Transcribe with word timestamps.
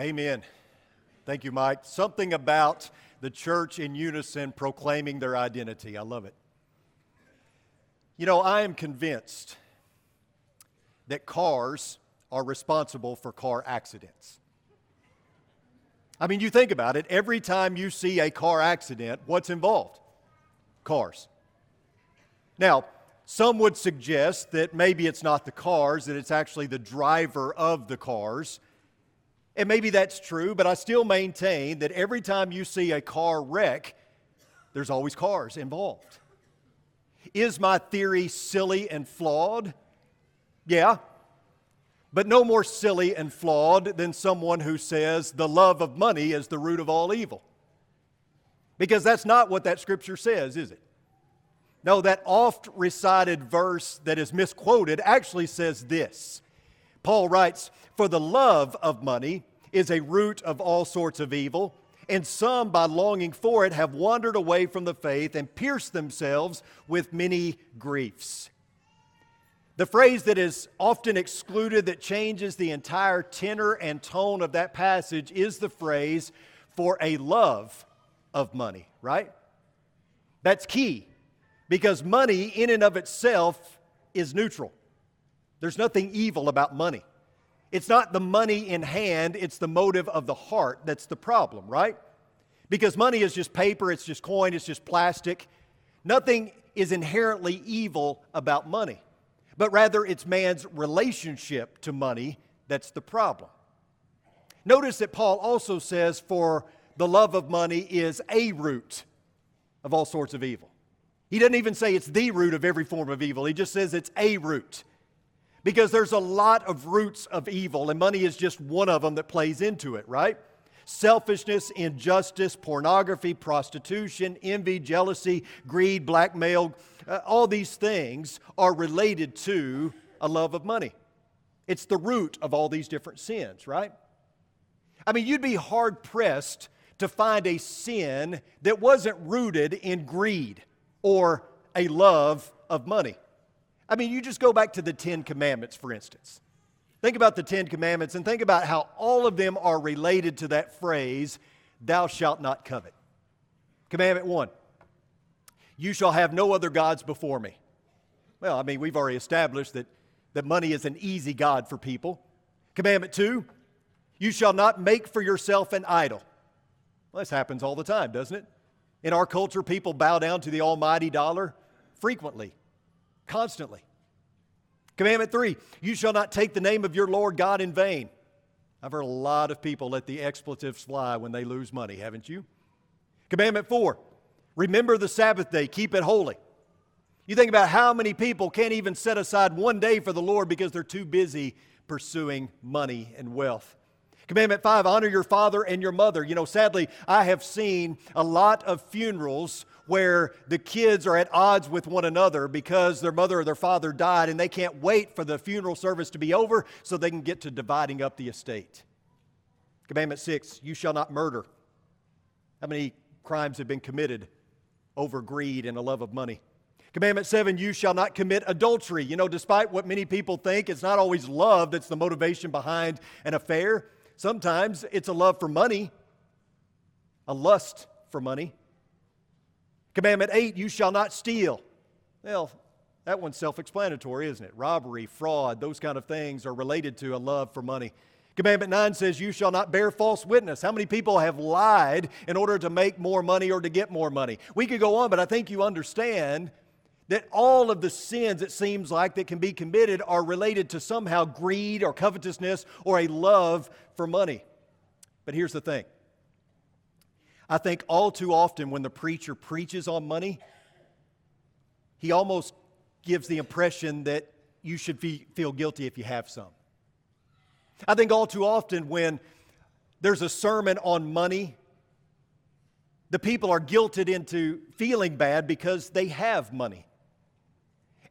Amen. 0.00 0.42
Thank 1.26 1.44
you, 1.44 1.52
Mike. 1.52 1.80
Something 1.82 2.32
about 2.32 2.88
the 3.20 3.28
church 3.28 3.78
in 3.78 3.94
unison 3.94 4.50
proclaiming 4.50 5.18
their 5.18 5.36
identity. 5.36 5.98
I 5.98 6.00
love 6.00 6.24
it. 6.24 6.32
You 8.16 8.24
know, 8.24 8.40
I 8.40 8.62
am 8.62 8.72
convinced 8.72 9.58
that 11.08 11.26
cars 11.26 11.98
are 12.32 12.42
responsible 12.42 13.14
for 13.14 13.30
car 13.30 13.62
accidents. 13.66 14.40
I 16.18 16.28
mean, 16.28 16.40
you 16.40 16.48
think 16.48 16.70
about 16.70 16.96
it, 16.96 17.04
every 17.10 17.40
time 17.40 17.76
you 17.76 17.90
see 17.90 18.20
a 18.20 18.30
car 18.30 18.62
accident, 18.62 19.20
what's 19.26 19.50
involved? 19.50 20.00
Cars. 20.82 21.28
Now, 22.56 22.86
some 23.26 23.58
would 23.58 23.76
suggest 23.76 24.52
that 24.52 24.72
maybe 24.72 25.06
it's 25.06 25.22
not 25.22 25.44
the 25.44 25.52
cars, 25.52 26.06
that 26.06 26.16
it's 26.16 26.30
actually 26.30 26.68
the 26.68 26.78
driver 26.78 27.52
of 27.52 27.86
the 27.86 27.98
cars. 27.98 28.60
And 29.60 29.68
maybe 29.68 29.90
that's 29.90 30.18
true, 30.18 30.54
but 30.54 30.66
I 30.66 30.72
still 30.72 31.04
maintain 31.04 31.80
that 31.80 31.92
every 31.92 32.22
time 32.22 32.50
you 32.50 32.64
see 32.64 32.92
a 32.92 33.02
car 33.02 33.42
wreck, 33.42 33.94
there's 34.72 34.88
always 34.88 35.14
cars 35.14 35.58
involved. 35.58 36.18
Is 37.34 37.60
my 37.60 37.76
theory 37.76 38.28
silly 38.28 38.90
and 38.90 39.06
flawed? 39.06 39.74
Yeah, 40.66 40.96
but 42.10 42.26
no 42.26 42.42
more 42.42 42.64
silly 42.64 43.14
and 43.14 43.30
flawed 43.30 43.98
than 43.98 44.14
someone 44.14 44.60
who 44.60 44.78
says 44.78 45.32
the 45.32 45.46
love 45.46 45.82
of 45.82 45.94
money 45.94 46.32
is 46.32 46.46
the 46.46 46.58
root 46.58 46.80
of 46.80 46.88
all 46.88 47.12
evil. 47.12 47.42
Because 48.78 49.04
that's 49.04 49.26
not 49.26 49.50
what 49.50 49.64
that 49.64 49.78
scripture 49.78 50.16
says, 50.16 50.56
is 50.56 50.70
it? 50.70 50.80
No, 51.84 52.00
that 52.00 52.22
oft 52.24 52.66
recited 52.74 53.44
verse 53.44 54.00
that 54.04 54.18
is 54.18 54.32
misquoted 54.32 55.02
actually 55.04 55.48
says 55.48 55.84
this. 55.84 56.40
Paul 57.02 57.28
writes, 57.28 57.70
For 57.98 58.08
the 58.08 58.20
love 58.20 58.74
of 58.80 59.02
money 59.02 59.44
is 59.72 59.90
a 59.90 60.00
root 60.00 60.42
of 60.42 60.60
all 60.60 60.84
sorts 60.84 61.20
of 61.20 61.32
evil, 61.32 61.74
and 62.08 62.26
some, 62.26 62.70
by 62.70 62.86
longing 62.86 63.32
for 63.32 63.64
it, 63.64 63.72
have 63.72 63.94
wandered 63.94 64.36
away 64.36 64.66
from 64.66 64.84
the 64.84 64.94
faith 64.94 65.34
and 65.36 65.54
pierced 65.54 65.92
themselves 65.92 66.62
with 66.88 67.12
many 67.12 67.58
griefs. 67.78 68.50
The 69.76 69.86
phrase 69.86 70.24
that 70.24 70.36
is 70.36 70.68
often 70.78 71.16
excluded 71.16 71.86
that 71.86 72.00
changes 72.00 72.56
the 72.56 72.72
entire 72.72 73.22
tenor 73.22 73.72
and 73.72 74.02
tone 74.02 74.42
of 74.42 74.52
that 74.52 74.74
passage 74.74 75.32
is 75.32 75.58
the 75.58 75.70
phrase 75.70 76.32
for 76.76 76.98
a 77.00 77.16
love 77.16 77.86
of 78.34 78.52
money, 78.52 78.88
right? 79.00 79.30
That's 80.42 80.66
key 80.66 81.06
because 81.68 82.02
money, 82.02 82.48
in 82.48 82.68
and 82.68 82.82
of 82.82 82.96
itself, 82.96 83.78
is 84.12 84.34
neutral. 84.34 84.72
There's 85.60 85.78
nothing 85.78 86.10
evil 86.12 86.48
about 86.48 86.74
money. 86.74 87.04
It's 87.72 87.88
not 87.88 88.12
the 88.12 88.20
money 88.20 88.68
in 88.68 88.82
hand, 88.82 89.36
it's 89.36 89.58
the 89.58 89.68
motive 89.68 90.08
of 90.08 90.26
the 90.26 90.34
heart 90.34 90.80
that's 90.84 91.06
the 91.06 91.16
problem, 91.16 91.66
right? 91.68 91.96
Because 92.68 92.96
money 92.96 93.20
is 93.20 93.32
just 93.32 93.52
paper, 93.52 93.92
it's 93.92 94.04
just 94.04 94.22
coin, 94.22 94.54
it's 94.54 94.64
just 94.64 94.84
plastic. 94.84 95.48
Nothing 96.04 96.52
is 96.74 96.92
inherently 96.92 97.62
evil 97.64 98.22
about 98.34 98.68
money 98.68 99.00
but 99.60 99.72
rather 99.72 100.06
it's 100.06 100.24
man's 100.24 100.64
relationship 100.72 101.82
to 101.82 101.92
money 101.92 102.38
that's 102.66 102.92
the 102.92 103.02
problem. 103.02 103.50
Notice 104.64 104.96
that 104.98 105.12
Paul 105.12 105.36
also 105.36 105.78
says, 105.78 106.18
for 106.18 106.64
the 106.96 107.06
love 107.06 107.34
of 107.34 107.50
money 107.50 107.80
is 107.80 108.22
a 108.30 108.52
root 108.52 109.04
of 109.84 109.92
all 109.92 110.06
sorts 110.06 110.32
of 110.32 110.42
evil. 110.42 110.70
He 111.28 111.38
doesn't 111.38 111.56
even 111.56 111.74
say 111.74 111.94
it's 111.94 112.06
the 112.06 112.30
root 112.30 112.54
of 112.54 112.64
every 112.64 112.84
form 112.84 113.10
of 113.10 113.20
evil, 113.20 113.44
he 113.44 113.52
just 113.52 113.74
says 113.74 113.92
it's 113.92 114.10
a 114.16 114.38
root. 114.38 114.82
Because 115.62 115.90
there's 115.90 116.12
a 116.12 116.18
lot 116.18 116.66
of 116.66 116.86
roots 116.86 117.26
of 117.26 117.48
evil, 117.48 117.90
and 117.90 117.98
money 117.98 118.24
is 118.24 118.36
just 118.36 118.60
one 118.60 118.88
of 118.88 119.02
them 119.02 119.14
that 119.16 119.28
plays 119.28 119.60
into 119.60 119.96
it, 119.96 120.08
right? 120.08 120.38
selfishness, 120.90 121.70
injustice, 121.76 122.56
pornography, 122.56 123.32
prostitution, 123.32 124.36
envy, 124.42 124.80
jealousy, 124.80 125.44
greed, 125.68 126.04
blackmail, 126.04 126.74
uh, 127.06 127.20
all 127.24 127.46
these 127.46 127.76
things 127.76 128.40
are 128.58 128.74
related 128.74 129.36
to 129.36 129.92
a 130.20 130.28
love 130.28 130.52
of 130.52 130.64
money. 130.64 130.92
It's 131.68 131.84
the 131.84 131.96
root 131.96 132.38
of 132.42 132.52
all 132.52 132.68
these 132.68 132.88
different 132.88 133.20
sins, 133.20 133.68
right? 133.68 133.92
I 135.06 135.12
mean, 135.12 135.26
you'd 135.26 135.40
be 135.40 135.54
hard 135.54 136.02
pressed 136.02 136.68
to 136.98 137.06
find 137.06 137.46
a 137.46 137.58
sin 137.58 138.40
that 138.62 138.80
wasn't 138.80 139.16
rooted 139.20 139.74
in 139.74 140.04
greed 140.04 140.62
or 141.02 141.44
a 141.76 141.86
love 141.86 142.50
of 142.68 142.88
money. 142.88 143.14
I 143.90 143.96
mean, 143.96 144.12
you 144.12 144.22
just 144.22 144.38
go 144.38 144.52
back 144.52 144.74
to 144.74 144.82
the 144.82 144.92
Ten 144.92 145.24
Commandments, 145.24 145.74
for 145.74 145.92
instance. 145.92 146.40
Think 147.02 147.16
about 147.16 147.34
the 147.34 147.42
Ten 147.42 147.66
Commandments 147.66 148.14
and 148.14 148.24
think 148.24 148.40
about 148.40 148.64
how 148.64 148.88
all 148.96 149.26
of 149.26 149.36
them 149.36 149.58
are 149.60 149.80
related 149.80 150.38
to 150.38 150.48
that 150.48 150.78
phrase, 150.78 151.40
thou 151.80 152.06
shalt 152.06 152.40
not 152.40 152.64
covet. 152.64 152.94
Commandment 153.88 154.26
one, 154.26 154.48
you 155.76 155.92
shall 155.92 156.12
have 156.12 156.32
no 156.32 156.52
other 156.52 156.70
gods 156.70 157.02
before 157.02 157.40
me. 157.40 157.56
Well, 158.38 158.58
I 158.58 158.62
mean, 158.62 158.78
we've 158.80 158.96
already 158.96 159.16
established 159.16 159.72
that, 159.72 159.86
that 160.34 160.44
money 160.44 160.72
is 160.72 160.84
an 160.84 160.96
easy 161.00 161.34
God 161.34 161.68
for 161.68 161.76
people. 161.76 162.20
Commandment 162.76 163.12
two, 163.12 163.44
you 164.18 164.30
shall 164.30 164.52
not 164.52 164.80
make 164.80 165.08
for 165.08 165.20
yourself 165.20 165.72
an 165.72 165.84
idol. 165.86 166.22
Well, 167.10 167.22
this 167.22 167.30
happens 167.30 167.64
all 167.64 167.74
the 167.74 167.82
time, 167.82 168.12
doesn't 168.12 168.36
it? 168.36 168.44
In 169.02 169.12
our 169.12 169.26
culture, 169.26 169.62
people 169.62 169.94
bow 169.94 170.20
down 170.20 170.42
to 170.42 170.50
the 170.50 170.60
almighty 170.60 171.10
dollar 171.10 171.54
frequently, 171.98 172.52
constantly. 173.30 173.80
Commandment 174.96 175.32
three, 175.32 175.56
you 175.80 175.94
shall 175.94 176.12
not 176.12 176.30
take 176.30 176.52
the 176.52 176.60
name 176.60 176.84
of 176.84 176.94
your 176.94 177.06
Lord 177.06 177.38
God 177.38 177.62
in 177.62 177.72
vain. 177.72 178.10
I've 178.82 178.92
heard 178.92 179.00
a 179.00 179.06
lot 179.06 179.50
of 179.50 179.62
people 179.62 179.88
let 179.88 180.06
the 180.06 180.20
expletives 180.20 180.84
fly 180.84 181.16
when 181.16 181.32
they 181.32 181.44
lose 181.44 181.72
money, 181.72 181.96
haven't 181.96 182.28
you? 182.28 182.44
Commandment 183.30 183.68
four, 183.68 183.98
remember 184.56 184.98
the 184.98 185.08
Sabbath 185.08 185.50
day, 185.50 185.68
keep 185.68 185.94
it 185.94 186.02
holy. 186.02 186.34
You 187.26 187.36
think 187.36 187.48
about 187.48 187.68
how 187.68 187.94
many 187.94 188.12
people 188.12 188.50
can't 188.50 188.72
even 188.72 188.94
set 188.94 189.16
aside 189.16 189.54
one 189.56 189.78
day 189.78 190.00
for 190.00 190.12
the 190.12 190.20
Lord 190.20 190.48
because 190.48 190.72
they're 190.72 190.82
too 190.82 191.04
busy 191.04 191.54
pursuing 191.86 192.50
money 192.62 193.14
and 193.16 193.34
wealth. 193.34 193.76
Commandment 194.26 194.62
five, 194.62 194.86
honor 194.86 195.08
your 195.08 195.22
father 195.22 195.62
and 195.62 195.80
your 195.80 195.92
mother. 195.92 196.24
You 196.24 196.34
know, 196.34 196.44
sadly, 196.44 196.88
I 197.06 197.24
have 197.24 197.42
seen 197.42 197.98
a 198.14 198.24
lot 198.24 198.64
of 198.64 198.82
funerals 198.82 199.64
where 199.90 200.32
the 200.46 200.56
kids 200.56 201.04
are 201.04 201.16
at 201.16 201.28
odds 201.34 201.68
with 201.68 201.88
one 201.88 202.04
another 202.04 202.46
because 202.46 203.00
their 203.00 203.10
mother 203.10 203.40
or 203.40 203.44
their 203.44 203.56
father 203.56 203.92
died 203.92 204.28
and 204.28 204.38
they 204.38 204.48
can't 204.48 204.80
wait 204.80 205.16
for 205.16 205.24
the 205.24 205.36
funeral 205.36 205.74
service 205.74 206.10
to 206.10 206.18
be 206.18 206.32
over 206.32 206.64
so 206.84 206.96
they 206.96 207.10
can 207.10 207.22
get 207.22 207.40
to 207.40 207.50
dividing 207.50 208.00
up 208.00 208.16
the 208.16 208.28
estate. 208.28 208.84
Commandment 209.88 210.20
six, 210.20 210.60
you 210.62 210.74
shall 210.74 210.92
not 210.92 211.12
murder. 211.12 211.44
How 212.60 212.68
many 212.68 212.92
crimes 213.24 213.58
have 213.58 213.66
been 213.66 213.80
committed 213.80 214.28
over 214.96 215.20
greed 215.20 215.66
and 215.66 215.76
a 215.76 215.80
love 215.80 216.02
of 216.02 216.14
money? 216.14 216.40
Commandment 216.92 217.26
seven, 217.26 217.58
you 217.58 217.72
shall 217.72 217.94
not 217.94 218.14
commit 218.14 218.44
adultery. 218.46 219.02
You 219.02 219.16
know, 219.16 219.26
despite 219.26 219.72
what 219.72 219.88
many 219.88 220.04
people 220.04 220.36
think, 220.36 220.68
it's 220.68 220.82
not 220.82 221.00
always 221.00 221.28
love 221.28 221.72
that's 221.72 221.88
the 221.88 221.96
motivation 221.96 222.52
behind 222.52 223.00
an 223.24 223.34
affair. 223.34 223.86
Sometimes 224.14 224.84
it's 224.92 225.08
a 225.08 225.12
love 225.12 225.40
for 225.40 225.48
money, 225.48 225.90
a 227.26 227.34
lust 227.34 227.88
for 228.10 228.20
money. 228.20 228.54
Commandment 229.94 230.30
8, 230.32 230.56
you 230.56 230.68
shall 230.68 230.92
not 230.92 231.12
steal. 231.12 231.60
Well, 232.22 232.50
that 233.04 233.20
one's 233.20 233.36
self 233.36 233.58
explanatory, 233.58 234.28
isn't 234.28 234.44
it? 234.44 234.52
Robbery, 234.56 235.06
fraud, 235.06 235.60
those 235.60 235.80
kind 235.80 235.98
of 235.98 236.04
things 236.04 236.46
are 236.46 236.54
related 236.54 236.96
to 236.98 237.16
a 237.16 237.18
love 237.18 237.52
for 237.52 237.62
money. 237.62 237.92
Commandment 238.36 238.70
9 238.70 238.94
says, 238.94 239.20
You 239.20 239.32
shall 239.32 239.50
not 239.50 239.72
bear 239.72 239.90
false 239.90 240.24
witness. 240.24 240.62
How 240.62 240.72
many 240.72 240.86
people 240.86 241.18
have 241.18 241.38
lied 241.38 242.08
in 242.28 242.36
order 242.36 242.58
to 242.58 242.70
make 242.70 242.98
more 242.98 243.22
money 243.22 243.50
or 243.50 243.60
to 243.60 243.68
get 243.68 243.90
more 243.90 244.10
money? 244.10 244.38
We 244.54 244.66
could 244.66 244.80
go 244.80 244.96
on, 244.96 245.10
but 245.10 245.18
I 245.18 245.24
think 245.24 245.50
you 245.50 245.62
understand 245.62 246.50
that 247.08 247.26
all 247.32 247.72
of 247.72 247.80
the 247.80 247.90
sins, 247.90 248.40
it 248.40 248.52
seems 248.52 248.92
like, 248.92 249.16
that 249.16 249.26
can 249.26 249.40
be 249.40 249.52
committed 249.52 250.00
are 250.06 250.24
related 250.24 250.70
to 250.70 250.80
somehow 250.80 251.24
greed 251.24 251.82
or 251.82 251.92
covetousness 251.92 252.64
or 252.84 253.00
a 253.00 253.08
love 253.08 253.68
for 253.96 254.06
money. 254.06 254.44
But 255.24 255.34
here's 255.34 255.52
the 255.52 255.60
thing 255.60 255.84
I 257.52 257.58
think 257.58 257.82
all 257.88 258.12
too 258.12 258.32
often 258.32 258.70
when 258.70 258.82
the 258.82 258.90
preacher 258.90 259.34
preaches 259.34 259.88
on 259.88 260.06
money, 260.06 260.38
he 261.98 262.12
almost 262.12 262.54
gives 263.02 263.26
the 263.26 263.38
impression 263.38 264.04
that 264.04 264.30
you 264.62 264.76
should 264.76 265.00
feel 265.00 265.50
guilty 265.50 265.86
if 265.86 265.98
you 265.98 266.04
have 266.04 266.30
some. 266.30 266.46
I 267.88 267.96
think 267.96 268.12
all 268.12 268.28
too 268.28 268.44
often 268.44 268.88
when 268.88 269.18
there's 270.00 270.22
a 270.22 270.28
sermon 270.28 270.78
on 270.78 271.12
money, 271.12 271.56
the 273.10 273.18
people 273.18 273.50
are 273.50 273.60
guilted 273.60 274.08
into 274.08 274.60
feeling 274.76 275.16
bad 275.16 275.48
because 275.48 275.90
they 275.90 276.06
have 276.06 276.52
money. 276.52 276.86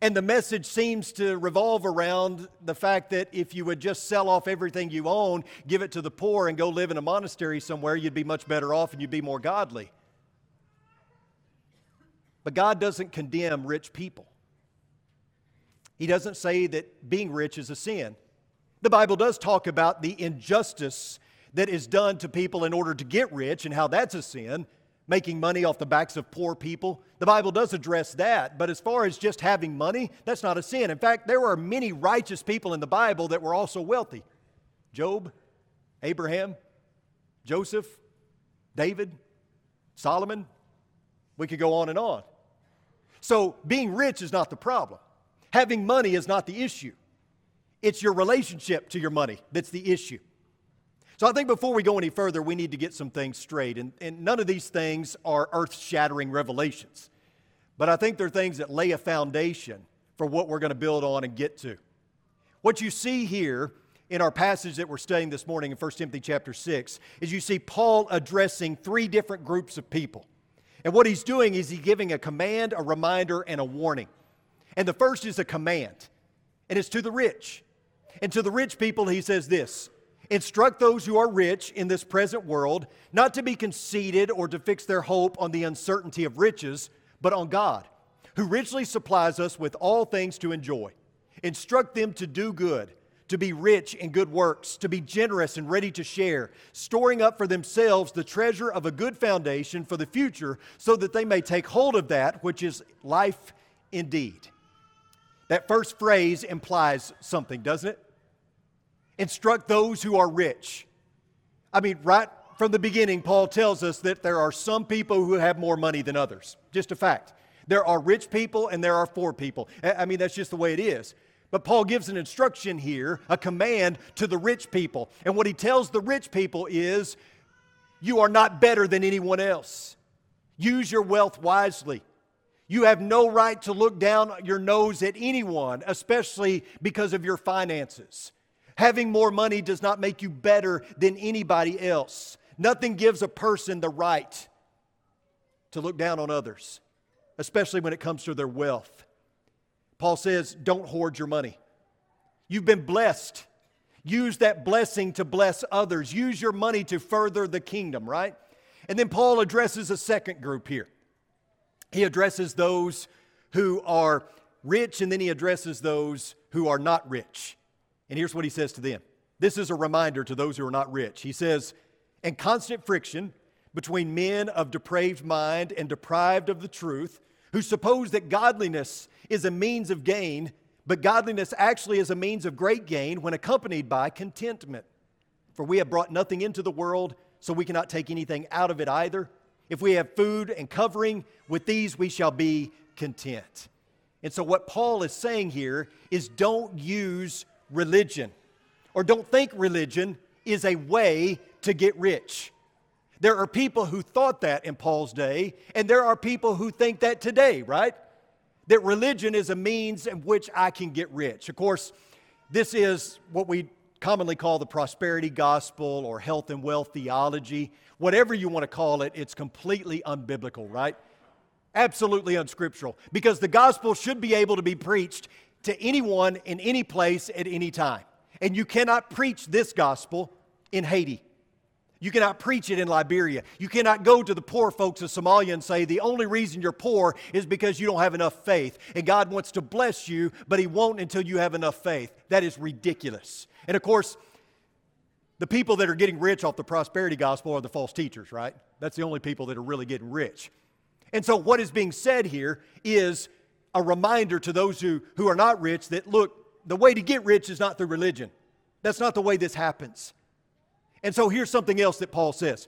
And 0.02 0.16
the 0.16 0.22
message 0.22 0.66
seems 0.66 1.12
to 1.14 1.38
revolve 1.38 1.86
around 1.86 2.48
the 2.64 2.74
fact 2.74 3.10
that 3.10 3.28
if 3.34 3.54
you 3.54 3.66
would 3.66 3.82
just 3.82 4.08
sell 4.08 4.30
off 4.30 4.48
everything 4.48 4.90
you 4.90 5.08
own, 5.08 5.44
give 5.68 5.82
it 5.82 5.92
to 5.92 6.02
the 6.02 6.12
poor, 6.12 6.48
and 6.48 6.58
go 6.58 6.70
live 6.70 6.90
in 6.90 6.98
a 6.98 7.02
monastery 7.02 7.60
somewhere, 7.60 7.98
you'd 7.98 8.14
be 8.14 8.24
much 8.24 8.48
better 8.48 8.74
off 8.74 8.94
and 8.94 9.02
you'd 9.02 9.12
be 9.12 9.22
more 9.22 9.40
godly. 9.40 9.92
But 12.46 12.54
God 12.54 12.80
doesn't 12.80 13.12
condemn 13.12 13.68
rich 13.68 13.92
people. 13.92 14.26
He 15.98 16.08
doesn't 16.08 16.38
say 16.38 16.66
that 16.68 17.10
being 17.10 17.30
rich 17.30 17.58
is 17.58 17.70
a 17.70 17.76
sin. 17.76 18.16
The 18.82 18.90
Bible 18.90 19.18
does 19.18 19.38
talk 19.38 19.68
about 19.68 20.02
the 20.02 20.16
injustice 20.22 21.20
that 21.54 21.68
is 21.68 21.88
done 21.88 22.18
to 22.20 22.30
people 22.30 22.64
in 22.64 22.72
order 22.72 22.94
to 22.94 23.04
get 23.04 23.32
rich 23.34 23.66
and 23.66 23.74
how 23.74 23.90
that's 23.90 24.16
a 24.16 24.22
sin, 24.22 24.66
making 25.10 25.40
money 25.40 25.66
off 25.66 25.80
the 25.80 25.86
backs 25.86 26.16
of 26.16 26.30
poor 26.30 26.56
people. 26.56 27.02
The 27.18 27.26
Bible 27.26 27.52
does 27.52 27.74
address 27.74 28.14
that, 28.14 28.60
but 28.60 28.70
as 28.70 28.80
far 28.80 29.06
as 29.06 29.18
just 29.18 29.42
having 29.42 29.76
money, 29.76 30.12
that's 30.24 30.44
not 30.44 30.58
a 30.58 30.64
sin. 30.64 30.92
In 30.92 31.00
fact, 31.00 31.28
there 31.28 31.46
are 31.46 31.58
many 31.58 31.92
righteous 31.92 32.44
people 32.44 32.76
in 32.76 32.80
the 32.80 32.88
Bible 32.88 33.28
that 33.30 33.42
were 33.42 33.54
also 33.54 33.82
wealthy 33.82 34.24
Job, 34.94 35.32
Abraham, 36.04 36.56
Joseph, 37.44 37.88
David, 38.76 39.12
Solomon. 39.96 40.46
We 41.38 41.48
could 41.48 41.60
go 41.60 41.74
on 41.74 41.90
and 41.90 41.98
on. 41.98 42.24
So, 43.22 43.56
being 43.66 43.94
rich 43.94 44.22
is 44.22 44.32
not 44.32 44.50
the 44.50 44.56
problem. 44.56 45.00
Having 45.52 45.86
money 45.86 46.16
is 46.16 46.28
not 46.28 46.46
the 46.46 46.64
issue. 46.64 46.94
It's 47.82 48.04
your 48.04 48.14
relationship 48.14 48.90
to 48.90 49.00
your 49.00 49.10
money 49.10 49.40
that's 49.52 49.70
the 49.70 49.92
issue. 49.92 50.20
So 51.20 51.28
I 51.28 51.34
think 51.34 51.50
before 51.50 51.74
we 51.74 51.84
go 51.84 51.98
any 51.98 52.08
further, 52.08 52.42
we 52.42 52.56
need 52.56 52.72
to 52.72 52.78
get 52.78 52.94
some 52.94 53.10
things 53.10 53.38
straight. 53.38 53.78
And, 53.78 53.92
and 54.00 54.24
none 54.24 54.40
of 54.40 54.48
these 54.48 54.70
things 54.70 55.18
are 55.26 55.50
earth 55.52 55.76
shattering 55.76 56.32
revelations. 56.32 57.10
But 57.78 57.90
I 57.90 57.98
think 57.98 58.18
they're 58.18 58.30
things 58.30 58.60
that 58.60 58.70
lay 58.70 58.92
a 58.92 58.98
foundation 58.98 59.82
for 60.18 60.26
what 60.26 60.48
we're 60.48 60.60
going 60.60 60.70
to 60.70 60.76
build 60.76 61.04
on 61.04 61.26
and 61.26 61.36
get 61.36 61.58
to. 61.58 61.78
What 62.62 62.80
you 62.80 62.90
see 62.90 63.26
here 63.26 63.74
in 64.10 64.22
our 64.22 64.32
passage 64.32 64.78
that 64.78 64.88
we're 64.88 64.98
studying 64.98 65.30
this 65.30 65.46
morning 65.46 65.72
in 65.72 65.78
1 65.78 65.92
Timothy 65.92 66.22
chapter 66.22 66.54
6 66.54 67.02
is 67.20 67.34
you 67.34 67.42
see 67.42 67.60
Paul 67.60 68.08
addressing 68.10 68.78
three 68.78 69.10
different 69.10 69.44
groups 69.44 69.78
of 69.78 69.90
people. 69.90 70.26
And 70.86 70.94
what 70.94 71.06
he's 71.06 71.24
doing 71.24 71.54
is 71.54 71.70
he's 71.70 71.82
giving 71.82 72.14
a 72.14 72.18
command, 72.18 72.74
a 72.78 72.82
reminder, 72.82 73.42
and 73.42 73.60
a 73.60 73.66
warning. 73.66 74.08
And 74.78 74.88
the 74.88 74.94
first 74.94 75.26
is 75.26 75.38
a 75.38 75.44
command, 75.44 76.08
and 76.70 76.80
it's 76.80 76.88
to 76.90 77.02
the 77.02 77.12
rich. 77.12 77.62
And 78.22 78.32
to 78.32 78.42
the 78.42 78.52
rich 78.52 78.78
people, 78.80 79.06
he 79.06 79.20
says 79.20 79.50
this 79.50 79.90
Instruct 80.30 80.80
those 80.80 81.06
who 81.06 81.18
are 81.18 81.30
rich 81.30 81.72
in 81.72 81.88
this 81.88 82.04
present 82.04 82.46
world 82.46 82.86
not 83.12 83.34
to 83.34 83.44
be 83.44 83.56
conceited 83.56 84.30
or 84.30 84.48
to 84.48 84.60
fix 84.60 84.86
their 84.86 85.02
hope 85.02 85.36
on 85.40 85.52
the 85.52 85.64
uncertainty 85.64 86.24
of 86.24 86.38
riches, 86.38 86.92
but 87.20 87.34
on 87.34 87.50
God, 87.50 87.88
who 88.36 88.46
richly 88.46 88.86
supplies 88.86 89.40
us 89.40 89.58
with 89.58 89.76
all 89.80 90.06
things 90.06 90.38
to 90.40 90.52
enjoy. 90.52 90.92
Instruct 91.42 91.96
them 91.96 92.14
to 92.14 92.28
do 92.28 92.54
good, 92.54 92.92
to 93.30 93.38
be 93.40 93.54
rich 93.54 93.96
in 93.96 94.12
good 94.12 94.32
works, 94.32 94.78
to 94.78 94.90
be 94.90 95.02
generous 95.02 95.58
and 95.58 95.70
ready 95.70 95.90
to 95.92 96.04
share, 96.04 96.52
storing 96.74 97.22
up 97.24 97.38
for 97.38 97.48
themselves 97.48 98.12
the 98.12 98.24
treasure 98.24 98.72
of 98.72 98.86
a 98.86 98.92
good 98.92 99.18
foundation 99.18 99.84
for 99.84 99.98
the 99.98 100.06
future, 100.06 100.60
so 100.78 100.96
that 100.96 101.12
they 101.12 101.26
may 101.26 101.42
take 101.42 101.66
hold 101.66 101.96
of 101.96 102.08
that 102.10 102.44
which 102.44 102.62
is 102.62 102.84
life 103.04 103.54
indeed. 103.92 104.48
That 105.48 105.68
first 105.68 105.98
phrase 105.98 106.44
implies 106.44 107.14
something, 107.20 107.62
doesn't 107.62 107.90
it? 107.90 108.09
Instruct 109.20 109.68
those 109.68 110.02
who 110.02 110.18
are 110.18 110.30
rich. 110.30 110.88
I 111.72 111.82
mean, 111.82 112.00
right 112.04 112.30
from 112.58 112.72
the 112.72 112.80
beginning, 112.80 113.22
Paul 113.22 113.48
tells 113.48 113.84
us 113.84 114.00
that 114.00 114.24
there 114.24 114.40
are 114.40 114.52
some 114.52 114.86
people 114.86 115.24
who 115.24 115.34
have 115.34 115.60
more 115.60 115.78
money 115.78 116.02
than 116.02 116.16
others. 116.16 116.58
Just 116.72 116.92
a 116.92 116.96
fact. 116.96 117.34
There 117.68 117.86
are 117.86 118.00
rich 118.00 118.32
people 118.32 118.70
and 118.70 118.84
there 118.84 118.96
are 118.96 119.06
poor 119.06 119.32
people. 119.34 119.70
I 119.84 120.06
mean, 120.06 120.18
that's 120.18 120.34
just 120.34 120.50
the 120.50 120.58
way 120.58 120.74
it 120.74 120.80
is. 120.80 121.14
But 121.52 121.64
Paul 121.64 121.84
gives 121.84 122.10
an 122.10 122.18
instruction 122.18 122.78
here, 122.78 123.20
a 123.28 123.38
command 123.38 123.98
to 124.16 124.26
the 124.26 124.38
rich 124.38 124.72
people. 124.72 125.10
And 125.26 125.36
what 125.36 125.48
he 125.48 125.54
tells 125.54 125.90
the 125.90 126.02
rich 126.02 126.32
people 126.32 126.68
is 126.70 127.18
you 128.02 128.20
are 128.20 128.30
not 128.30 128.62
better 128.62 128.88
than 128.88 129.04
anyone 129.04 129.40
else. 129.40 129.98
Use 130.58 130.92
your 130.92 131.02
wealth 131.02 131.42
wisely. 131.42 132.02
You 132.68 132.84
have 132.84 133.02
no 133.02 133.30
right 133.30 133.62
to 133.64 133.74
look 133.74 134.00
down 134.00 134.32
your 134.44 134.60
nose 134.60 135.02
at 135.04 135.16
anyone, 135.18 135.84
especially 135.88 136.64
because 136.82 137.14
of 137.14 137.26
your 137.26 137.38
finances. 137.38 138.32
Having 138.80 139.12
more 139.12 139.30
money 139.30 139.62
does 139.62 139.82
not 139.82 140.00
make 140.00 140.22
you 140.22 140.30
better 140.30 140.86
than 140.98 141.18
anybody 141.18 141.78
else. 141.86 142.38
Nothing 142.58 142.96
gives 142.96 143.22
a 143.22 143.28
person 143.28 143.82
the 143.82 143.90
right 143.90 144.48
to 145.72 145.82
look 145.82 145.98
down 145.98 146.18
on 146.18 146.32
others, 146.32 146.80
especially 147.38 147.82
when 147.82 147.92
it 147.92 148.00
comes 148.00 148.24
to 148.24 148.34
their 148.34 148.48
wealth. 148.48 149.04
Paul 149.98 150.16
says, 150.16 150.56
don't 150.56 150.88
hoard 150.88 151.20
your 151.20 151.28
money. 151.28 151.60
You've 152.48 152.64
been 152.64 152.86
blessed. 152.86 153.46
Use 154.06 154.38
that 154.38 154.64
blessing 154.64 155.12
to 155.12 155.26
bless 155.26 155.66
others. 155.74 156.14
Use 156.14 156.42
your 156.42 156.54
money 156.54 156.86
to 156.86 157.00
further 157.00 157.50
the 157.50 157.60
kingdom, 157.60 158.10
right? 158.10 158.34
And 158.88 158.98
then 158.98 159.10
Paul 159.10 159.42
addresses 159.42 159.92
a 159.92 159.98
second 159.98 160.40
group 160.40 160.70
here. 160.70 160.88
He 161.92 162.06
addresses 162.06 162.54
those 162.54 163.10
who 163.52 163.82
are 163.82 164.24
rich, 164.64 165.02
and 165.02 165.12
then 165.12 165.20
he 165.20 165.28
addresses 165.28 165.82
those 165.82 166.36
who 166.52 166.70
are 166.70 166.80
not 166.80 167.10
rich. 167.10 167.58
And 168.10 168.18
here's 168.18 168.34
what 168.34 168.44
he 168.44 168.50
says 168.50 168.72
to 168.74 168.82
them 168.82 169.02
this 169.40 169.58
is 169.58 169.70
a 169.70 169.76
reminder 169.76 170.24
to 170.24 170.36
those 170.36 170.58
who 170.58 170.68
are 170.68 170.72
not 170.72 170.92
rich. 170.92 171.22
He 171.22 171.32
says, 171.32 171.74
And 172.24 172.38
constant 172.38 172.86
friction 172.86 173.34
between 173.74 174.14
men 174.14 174.50
of 174.50 174.72
depraved 174.72 175.24
mind 175.24 175.74
and 175.78 175.88
deprived 175.88 176.50
of 176.50 176.62
the 176.62 176.68
truth, 176.68 177.20
who 177.54 177.62
suppose 177.62 178.12
that 178.12 178.30
godliness 178.30 179.08
is 179.30 179.46
a 179.46 179.52
means 179.52 179.90
of 179.90 180.04
gain, 180.04 180.52
but 180.86 181.02
godliness 181.02 181.54
actually 181.58 182.00
is 182.00 182.10
a 182.10 182.16
means 182.16 182.46
of 182.46 182.56
great 182.56 182.86
gain 182.86 183.22
when 183.22 183.34
accompanied 183.34 183.88
by 183.88 184.10
contentment. 184.10 184.86
For 185.54 185.64
we 185.64 185.78
have 185.78 185.90
brought 185.90 186.12
nothing 186.12 186.42
into 186.42 186.62
the 186.62 186.72
world, 186.72 187.16
so 187.40 187.54
we 187.54 187.66
cannot 187.66 187.90
take 187.90 188.10
anything 188.10 188.48
out 188.52 188.72
of 188.72 188.82
it 188.82 188.90
either. 188.90 189.30
If 189.70 189.82
we 189.82 189.94
have 189.94 190.16
food 190.16 190.50
and 190.50 190.70
covering, 190.70 191.26
with 191.48 191.66
these 191.66 191.98
we 191.98 192.10
shall 192.10 192.32
be 192.32 192.72
content. 192.96 193.70
And 194.22 194.34
so, 194.34 194.44
what 194.44 194.68
Paul 194.68 195.04
is 195.04 195.14
saying 195.14 195.52
here 195.52 195.90
is 196.12 196.28
don't 196.28 196.78
use 196.78 197.46
religion 197.72 198.32
or 198.94 199.04
don't 199.04 199.30
think 199.32 199.52
religion 199.56 200.18
is 200.46 200.66
a 200.66 200.76
way 200.76 201.40
to 201.62 201.74
get 201.74 201.98
rich. 201.98 202.52
There 203.20 203.38
are 203.38 203.48
people 203.48 203.86
who 203.86 204.02
thought 204.02 204.42
that 204.42 204.66
in 204.66 204.76
Paul's 204.76 205.14
day, 205.14 205.54
and 205.76 205.90
there 205.90 206.06
are 206.06 206.16
people 206.16 206.56
who 206.56 206.72
think 206.72 207.02
that 207.02 207.20
today, 207.20 207.62
right? 207.64 207.94
That 208.68 208.84
religion 208.84 209.36
is 209.36 209.50
a 209.50 209.56
means 209.56 210.08
in 210.08 210.22
which 210.22 210.50
I 210.56 210.72
can 210.72 210.92
get 210.92 211.10
rich. 211.12 211.50
Of 211.50 211.56
course, 211.56 211.92
this 212.50 212.74
is 212.74 213.20
what 213.32 213.48
we 213.48 213.70
commonly 214.00 214.36
call 214.36 214.58
the 214.58 214.66
prosperity 214.66 215.30
gospel 215.30 216.06
or 216.06 216.20
health 216.20 216.50
and 216.50 216.64
wealth 216.64 216.92
theology. 216.94 217.72
Whatever 217.98 218.34
you 218.34 218.48
want 218.48 218.64
to 218.64 218.68
call 218.68 219.02
it, 219.02 219.12
it's 219.16 219.34
completely 219.34 220.02
unbiblical, 220.06 220.72
right? 220.72 220.96
Absolutely 221.76 222.36
unscriptural. 222.36 222.98
Because 223.12 223.40
the 223.40 223.48
gospel 223.50 223.94
should 223.94 224.22
be 224.22 224.34
able 224.34 224.56
to 224.56 224.62
be 224.62 224.76
preached 224.76 225.28
to 225.64 225.80
anyone 225.82 226.38
in 226.46 226.60
any 226.60 226.84
place 226.84 227.30
at 227.36 227.48
any 227.48 227.72
time. 227.72 228.02
And 228.42 228.56
you 228.56 228.66
cannot 228.66 229.10
preach 229.10 229.48
this 229.48 229.74
gospel 229.74 230.34
in 230.72 230.84
Haiti. 230.84 231.22
You 232.02 232.12
cannot 232.12 232.40
preach 232.40 232.70
it 232.70 232.80
in 232.80 232.88
Liberia. 232.88 233.44
You 233.58 233.68
cannot 233.68 234.04
go 234.04 234.24
to 234.24 234.34
the 234.34 234.42
poor 234.42 234.72
folks 234.72 235.02
of 235.02 235.10
Somalia 235.10 235.54
and 235.54 235.62
say, 235.62 235.84
the 235.84 236.00
only 236.00 236.26
reason 236.26 236.62
you're 236.62 236.72
poor 236.72 237.16
is 237.34 237.46
because 237.46 237.78
you 237.78 237.88
don't 237.88 238.00
have 238.00 238.16
enough 238.16 238.46
faith. 238.46 238.78
And 238.96 239.06
God 239.06 239.30
wants 239.30 239.52
to 239.54 239.62
bless 239.62 240.08
you, 240.08 240.32
but 240.48 240.60
He 240.60 240.68
won't 240.68 241.02
until 241.02 241.22
you 241.22 241.40
have 241.40 241.56
enough 241.56 241.84
faith. 241.84 242.12
That 242.30 242.46
is 242.46 242.58
ridiculous. 242.58 243.48
And 243.68 243.76
of 243.76 243.84
course, 243.84 244.16
the 245.40 245.48
people 245.48 245.76
that 245.78 245.90
are 245.90 245.96
getting 245.96 246.20
rich 246.20 246.46
off 246.46 246.56
the 246.56 246.64
prosperity 246.64 247.18
gospel 247.18 247.54
are 247.54 247.62
the 247.62 247.70
false 247.70 247.92
teachers, 247.92 248.32
right? 248.32 248.56
That's 248.80 248.96
the 248.96 249.04
only 249.04 249.20
people 249.20 249.48
that 249.48 249.58
are 249.58 249.64
really 249.64 249.86
getting 249.86 250.10
rich. 250.10 250.52
And 251.12 251.26
so, 251.26 251.36
what 251.36 251.60
is 251.60 251.72
being 251.72 251.92
said 251.92 252.26
here 252.26 252.62
is 252.84 253.28
a 253.74 253.82
reminder 253.82 254.40
to 254.40 254.54
those 254.54 254.82
who, 254.82 255.02
who 255.16 255.28
are 255.28 255.36
not 255.36 255.62
rich 255.62 255.90
that, 255.90 256.08
look, 256.08 256.36
the 256.66 256.76
way 256.76 256.94
to 256.94 257.02
get 257.02 257.26
rich 257.26 257.50
is 257.50 257.60
not 257.60 257.78
through 257.78 257.88
religion. 257.88 258.32
That's 258.82 259.00
not 259.00 259.16
the 259.16 259.22
way 259.22 259.38
this 259.38 259.54
happens. 259.54 260.14
And 261.04 261.14
so 261.14 261.30
here's 261.30 261.50
something 261.50 261.80
else 261.80 261.98
that 261.98 262.12
Paul 262.12 262.34
says. 262.34 262.68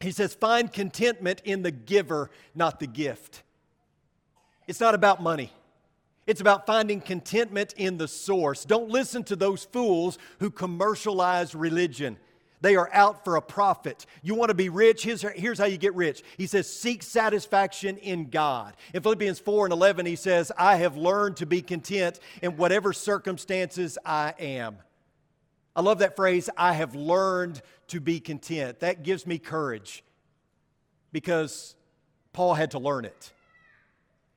He 0.00 0.10
says, 0.10 0.34
Find 0.34 0.72
contentment 0.72 1.42
in 1.44 1.62
the 1.62 1.70
giver, 1.70 2.30
not 2.54 2.80
the 2.80 2.86
gift. 2.86 3.42
It's 4.66 4.80
not 4.80 4.94
about 4.94 5.22
money. 5.22 5.52
It's 6.26 6.42
about 6.42 6.66
finding 6.66 7.00
contentment 7.00 7.72
in 7.78 7.96
the 7.96 8.06
source. 8.06 8.66
Don't 8.66 8.90
listen 8.90 9.24
to 9.24 9.36
those 9.36 9.64
fools 9.64 10.18
who 10.40 10.50
commercialize 10.50 11.54
religion. 11.54 12.18
They 12.60 12.76
are 12.76 12.90
out 12.92 13.24
for 13.24 13.36
a 13.36 13.42
profit. 13.42 14.04
You 14.22 14.34
want 14.34 14.48
to 14.48 14.54
be 14.54 14.68
rich? 14.68 15.04
Here's, 15.04 15.22
here's 15.22 15.58
how 15.58 15.66
you 15.66 15.78
get 15.78 15.94
rich. 15.94 16.22
He 16.36 16.46
says, 16.46 16.72
Seek 16.72 17.02
satisfaction 17.02 17.98
in 17.98 18.30
God. 18.30 18.76
In 18.92 19.02
Philippians 19.02 19.38
4 19.38 19.66
and 19.66 19.72
11, 19.72 20.06
he 20.06 20.16
says, 20.16 20.50
I 20.58 20.76
have 20.76 20.96
learned 20.96 21.36
to 21.36 21.46
be 21.46 21.62
content 21.62 22.18
in 22.42 22.56
whatever 22.56 22.92
circumstances 22.92 23.96
I 24.04 24.34
am. 24.38 24.78
I 25.76 25.82
love 25.82 25.98
that 26.00 26.16
phrase, 26.16 26.50
I 26.56 26.72
have 26.72 26.96
learned 26.96 27.62
to 27.88 28.00
be 28.00 28.18
content. 28.18 28.80
That 28.80 29.04
gives 29.04 29.26
me 29.26 29.38
courage 29.38 30.02
because 31.12 31.76
Paul 32.32 32.54
had 32.54 32.72
to 32.72 32.80
learn 32.80 33.04
it. 33.04 33.32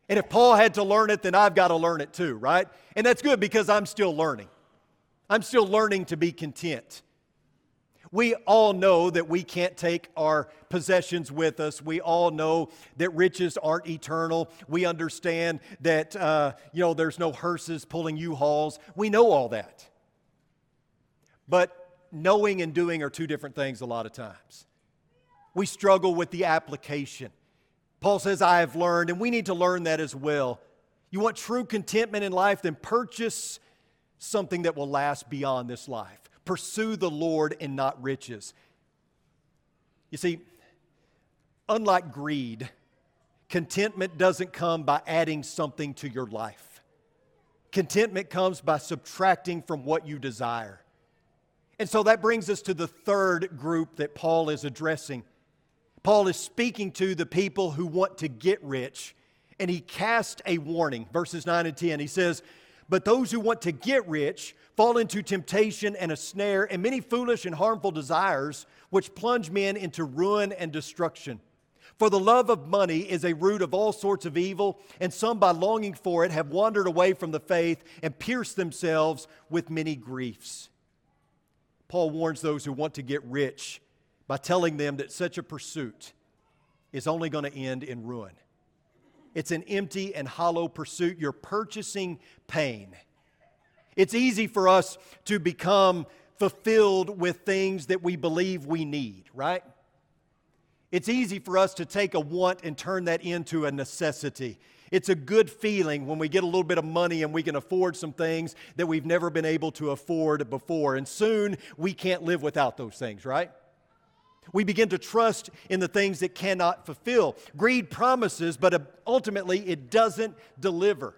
And 0.08 0.20
if 0.20 0.30
Paul 0.30 0.56
had 0.56 0.75
to 0.75 0.84
learn 0.84 1.10
it, 1.10 1.24
then 1.24 1.34
I've 1.34 1.56
got 1.56 1.70
to 1.70 1.75
learn 1.75 2.01
it 2.01 2.13
too, 2.13 2.36
right? 2.36 2.68
And 2.96 3.06
that's 3.06 3.22
good 3.22 3.40
because 3.40 3.70
I'm 3.70 3.86
still 3.86 4.16
learning. 4.16 4.50
I'm 5.30 5.42
still 5.42 5.66
learning 5.66 6.06
to 6.06 6.18
be 6.18 6.32
content. 6.32 7.01
We 8.12 8.36
all 8.36 8.74
know 8.74 9.10
that 9.10 9.30
we 9.30 9.41
can't 9.41 9.77
take 9.77 10.10
our 10.18 10.50
possessions 10.70 11.32
with 11.32 11.62
us. 11.62 11.82
We 11.82 12.01
all 12.01 12.30
know 12.30 12.70
that 12.98 13.13
riches 13.13 13.58
aren't 13.58 13.88
eternal. 13.88 14.50
We 14.68 14.86
understand 14.86 15.62
that, 15.80 16.15
uh, 16.15 16.53
you 16.74 16.82
know, 16.82 16.94
there's 16.94 17.20
no 17.20 17.32
hearses 17.32 17.86
pulling 17.86 18.18
U-Hauls. 18.18 18.80
We 18.96 19.10
know 19.10 19.32
all 19.32 19.50
that. 19.50 19.88
But 21.48 21.74
knowing 22.12 22.62
and 22.62 22.74
doing 22.74 23.01
are 23.01 23.10
two 23.10 23.27
different 23.27 23.56
things 23.56 23.80
a 23.80 23.86
lot 23.86 24.06
of 24.06 24.12
times. 24.12 24.65
We 25.53 25.65
struggle 25.65 26.13
with 26.13 26.32
the 26.32 26.46
application. 26.46 27.32
Paul 28.01 28.20
says, 28.20 28.41
I 28.41 28.60
have 28.60 28.75
learned, 28.75 29.10
and 29.10 29.20
we 29.20 29.30
need 29.30 29.46
to 29.46 29.53
learn 29.53 29.84
that 29.84 30.00
as 30.00 30.15
well. 30.15 30.60
You 31.12 31.20
want 31.20 31.38
true 31.38 31.65
contentment 31.65 32.24
in 32.24 32.32
life, 32.32 32.62
then 32.62 32.75
purchase 32.75 33.60
something 34.18 34.63
that 34.63 34.75
will 34.75 34.89
last 34.89 35.30
beyond 35.30 35.70
this 35.70 35.88
life. 35.88 36.21
Pursue 36.45 36.95
the 36.95 37.10
Lord 37.10 37.55
and 37.62 37.75
not 37.75 38.01
riches. 38.01 38.53
You 40.10 40.17
see, 40.17 40.39
unlike 41.69 42.12
greed, 42.12 42.69
contentment 43.50 44.17
doesn't 44.17 44.51
come 44.53 44.83
by 44.83 45.01
adding 45.07 45.43
something 45.43 45.93
to 45.95 46.10
your 46.10 46.27
life. 46.27 46.81
Contentment 47.71 48.29
comes 48.29 48.60
by 48.60 48.77
subtracting 48.77 49.62
from 49.62 49.86
what 49.86 50.05
you 50.05 50.19
desire. 50.19 50.81
And 51.79 51.89
so 51.89 52.03
that 52.03 52.21
brings 52.21 52.50
us 52.50 52.62
to 52.63 52.74
the 52.74 52.88
third 52.88 53.57
group 53.57 53.95
that 53.95 54.13
Paul 54.13 54.50
is 54.50 54.65
addressing. 54.65 55.24
Paul 56.03 56.27
is 56.27 56.38
speaking 56.38 56.91
to 56.93 57.15
the 57.15 57.25
people 57.25 57.71
who 57.71 57.86
want 57.86 58.17
to 58.19 58.27
get 58.27 58.62
rich, 58.63 59.15
and 59.60 59.69
he 59.69 59.79
casts 59.79 60.41
a 60.45 60.57
warning. 60.57 61.07
Verses 61.13 61.45
9 61.45 61.65
and 61.65 61.77
10. 61.77 62.00
He 62.00 62.07
says, 62.07 62.43
But 62.91 63.05
those 63.05 63.31
who 63.31 63.39
want 63.39 63.62
to 63.62 63.71
get 63.71 64.05
rich 64.05 64.53
fall 64.75 64.98
into 64.98 65.24
temptation 65.24 65.95
and 65.95 66.12
a 66.12 66.17
snare 66.17 66.69
and 66.69 66.83
many 66.83 67.00
foolish 67.00 67.45
and 67.45 67.55
harmful 67.55 67.91
desires, 67.91 68.65
which 68.89 69.15
plunge 69.15 69.50
men 69.50 69.77
into 69.77 70.03
ruin 70.03 70.51
and 70.51 70.74
destruction. 70.74 71.39
For 71.98 72.10
the 72.10 72.19
love 72.19 72.50
of 72.50 72.67
money 72.67 73.00
is 73.00 73.24
a 73.24 73.33
root 73.33 73.62
of 73.62 73.74
all 73.74 73.93
sorts 73.93 74.25
of 74.25 74.38
evil, 74.38 74.77
and 75.00 75.13
some 75.13 75.39
by 75.39 75.51
longing 75.51 75.93
for 75.93 76.25
it 76.25 76.31
have 76.31 76.50
wandered 76.50 76.86
away 76.86 77.13
from 77.13 77.31
the 77.31 77.39
faith 77.39 77.81
and 78.03 78.19
pierced 78.19 78.57
themselves 78.57 79.25
with 79.50 79.69
many 79.69 79.95
griefs. 79.95 80.69
Paul 81.88 82.10
warns 82.10 82.41
those 82.41 82.65
who 82.65 82.74
want 82.74 82.95
to 82.95 83.01
get 83.01 83.24
rich 83.24 83.81
by 84.27 84.36
telling 84.36 84.75
them 84.75 84.98
that 84.98 85.13
such 85.13 85.38
a 85.38 85.43
pursuit 85.43 86.12
is 86.91 87.07
only 87.07 87.29
going 87.29 87.50
to 87.50 87.55
end 87.55 87.83
in 87.83 88.03
ruin. 88.03 88.33
It's 89.33 89.51
an 89.51 89.63
empty 89.63 90.13
and 90.13 90.27
hollow 90.27 90.67
pursuit. 90.67 91.17
You're 91.19 91.31
purchasing 91.31 92.19
pain. 92.47 92.95
It's 93.95 94.13
easy 94.13 94.47
for 94.47 94.67
us 94.67 94.97
to 95.25 95.39
become 95.39 96.05
fulfilled 96.38 97.19
with 97.19 97.41
things 97.41 97.88
that 97.88 98.01
we 98.01 98.15
believe 98.15 98.65
we 98.65 98.83
need, 98.85 99.25
right? 99.33 99.63
It's 100.91 101.07
easy 101.07 101.39
for 101.39 101.57
us 101.57 101.73
to 101.75 101.85
take 101.85 102.13
a 102.13 102.19
want 102.19 102.59
and 102.63 102.77
turn 102.77 103.05
that 103.05 103.21
into 103.23 103.65
a 103.65 103.71
necessity. 103.71 104.59
It's 104.91 105.07
a 105.07 105.15
good 105.15 105.50
feeling 105.50 106.05
when 106.05 106.19
we 106.19 106.27
get 106.27 106.43
a 106.43 106.45
little 106.45 106.65
bit 106.65 106.77
of 106.77 106.83
money 106.83 107.23
and 107.23 107.33
we 107.33 107.43
can 107.43 107.55
afford 107.55 107.95
some 107.95 108.11
things 108.11 108.55
that 108.75 108.88
we've 108.88 109.05
never 109.05 109.29
been 109.29 109.45
able 109.45 109.71
to 109.73 109.91
afford 109.91 110.50
before. 110.50 110.95
And 110.95 111.07
soon 111.07 111.57
we 111.77 111.93
can't 111.93 112.23
live 112.23 112.41
without 112.41 112.75
those 112.75 112.95
things, 112.95 113.25
right? 113.25 113.51
We 114.53 114.63
begin 114.63 114.89
to 114.89 114.98
trust 114.98 115.50
in 115.69 115.79
the 115.79 115.88
things 115.88 116.19
that 116.19 116.36
cannot 116.36 116.86
fulfill. 116.86 117.36
Greed 117.55 117.89
promises, 117.89 118.57
but 118.57 119.01
ultimately 119.05 119.60
it 119.67 119.89
doesn't 119.89 120.36
deliver. 120.60 121.15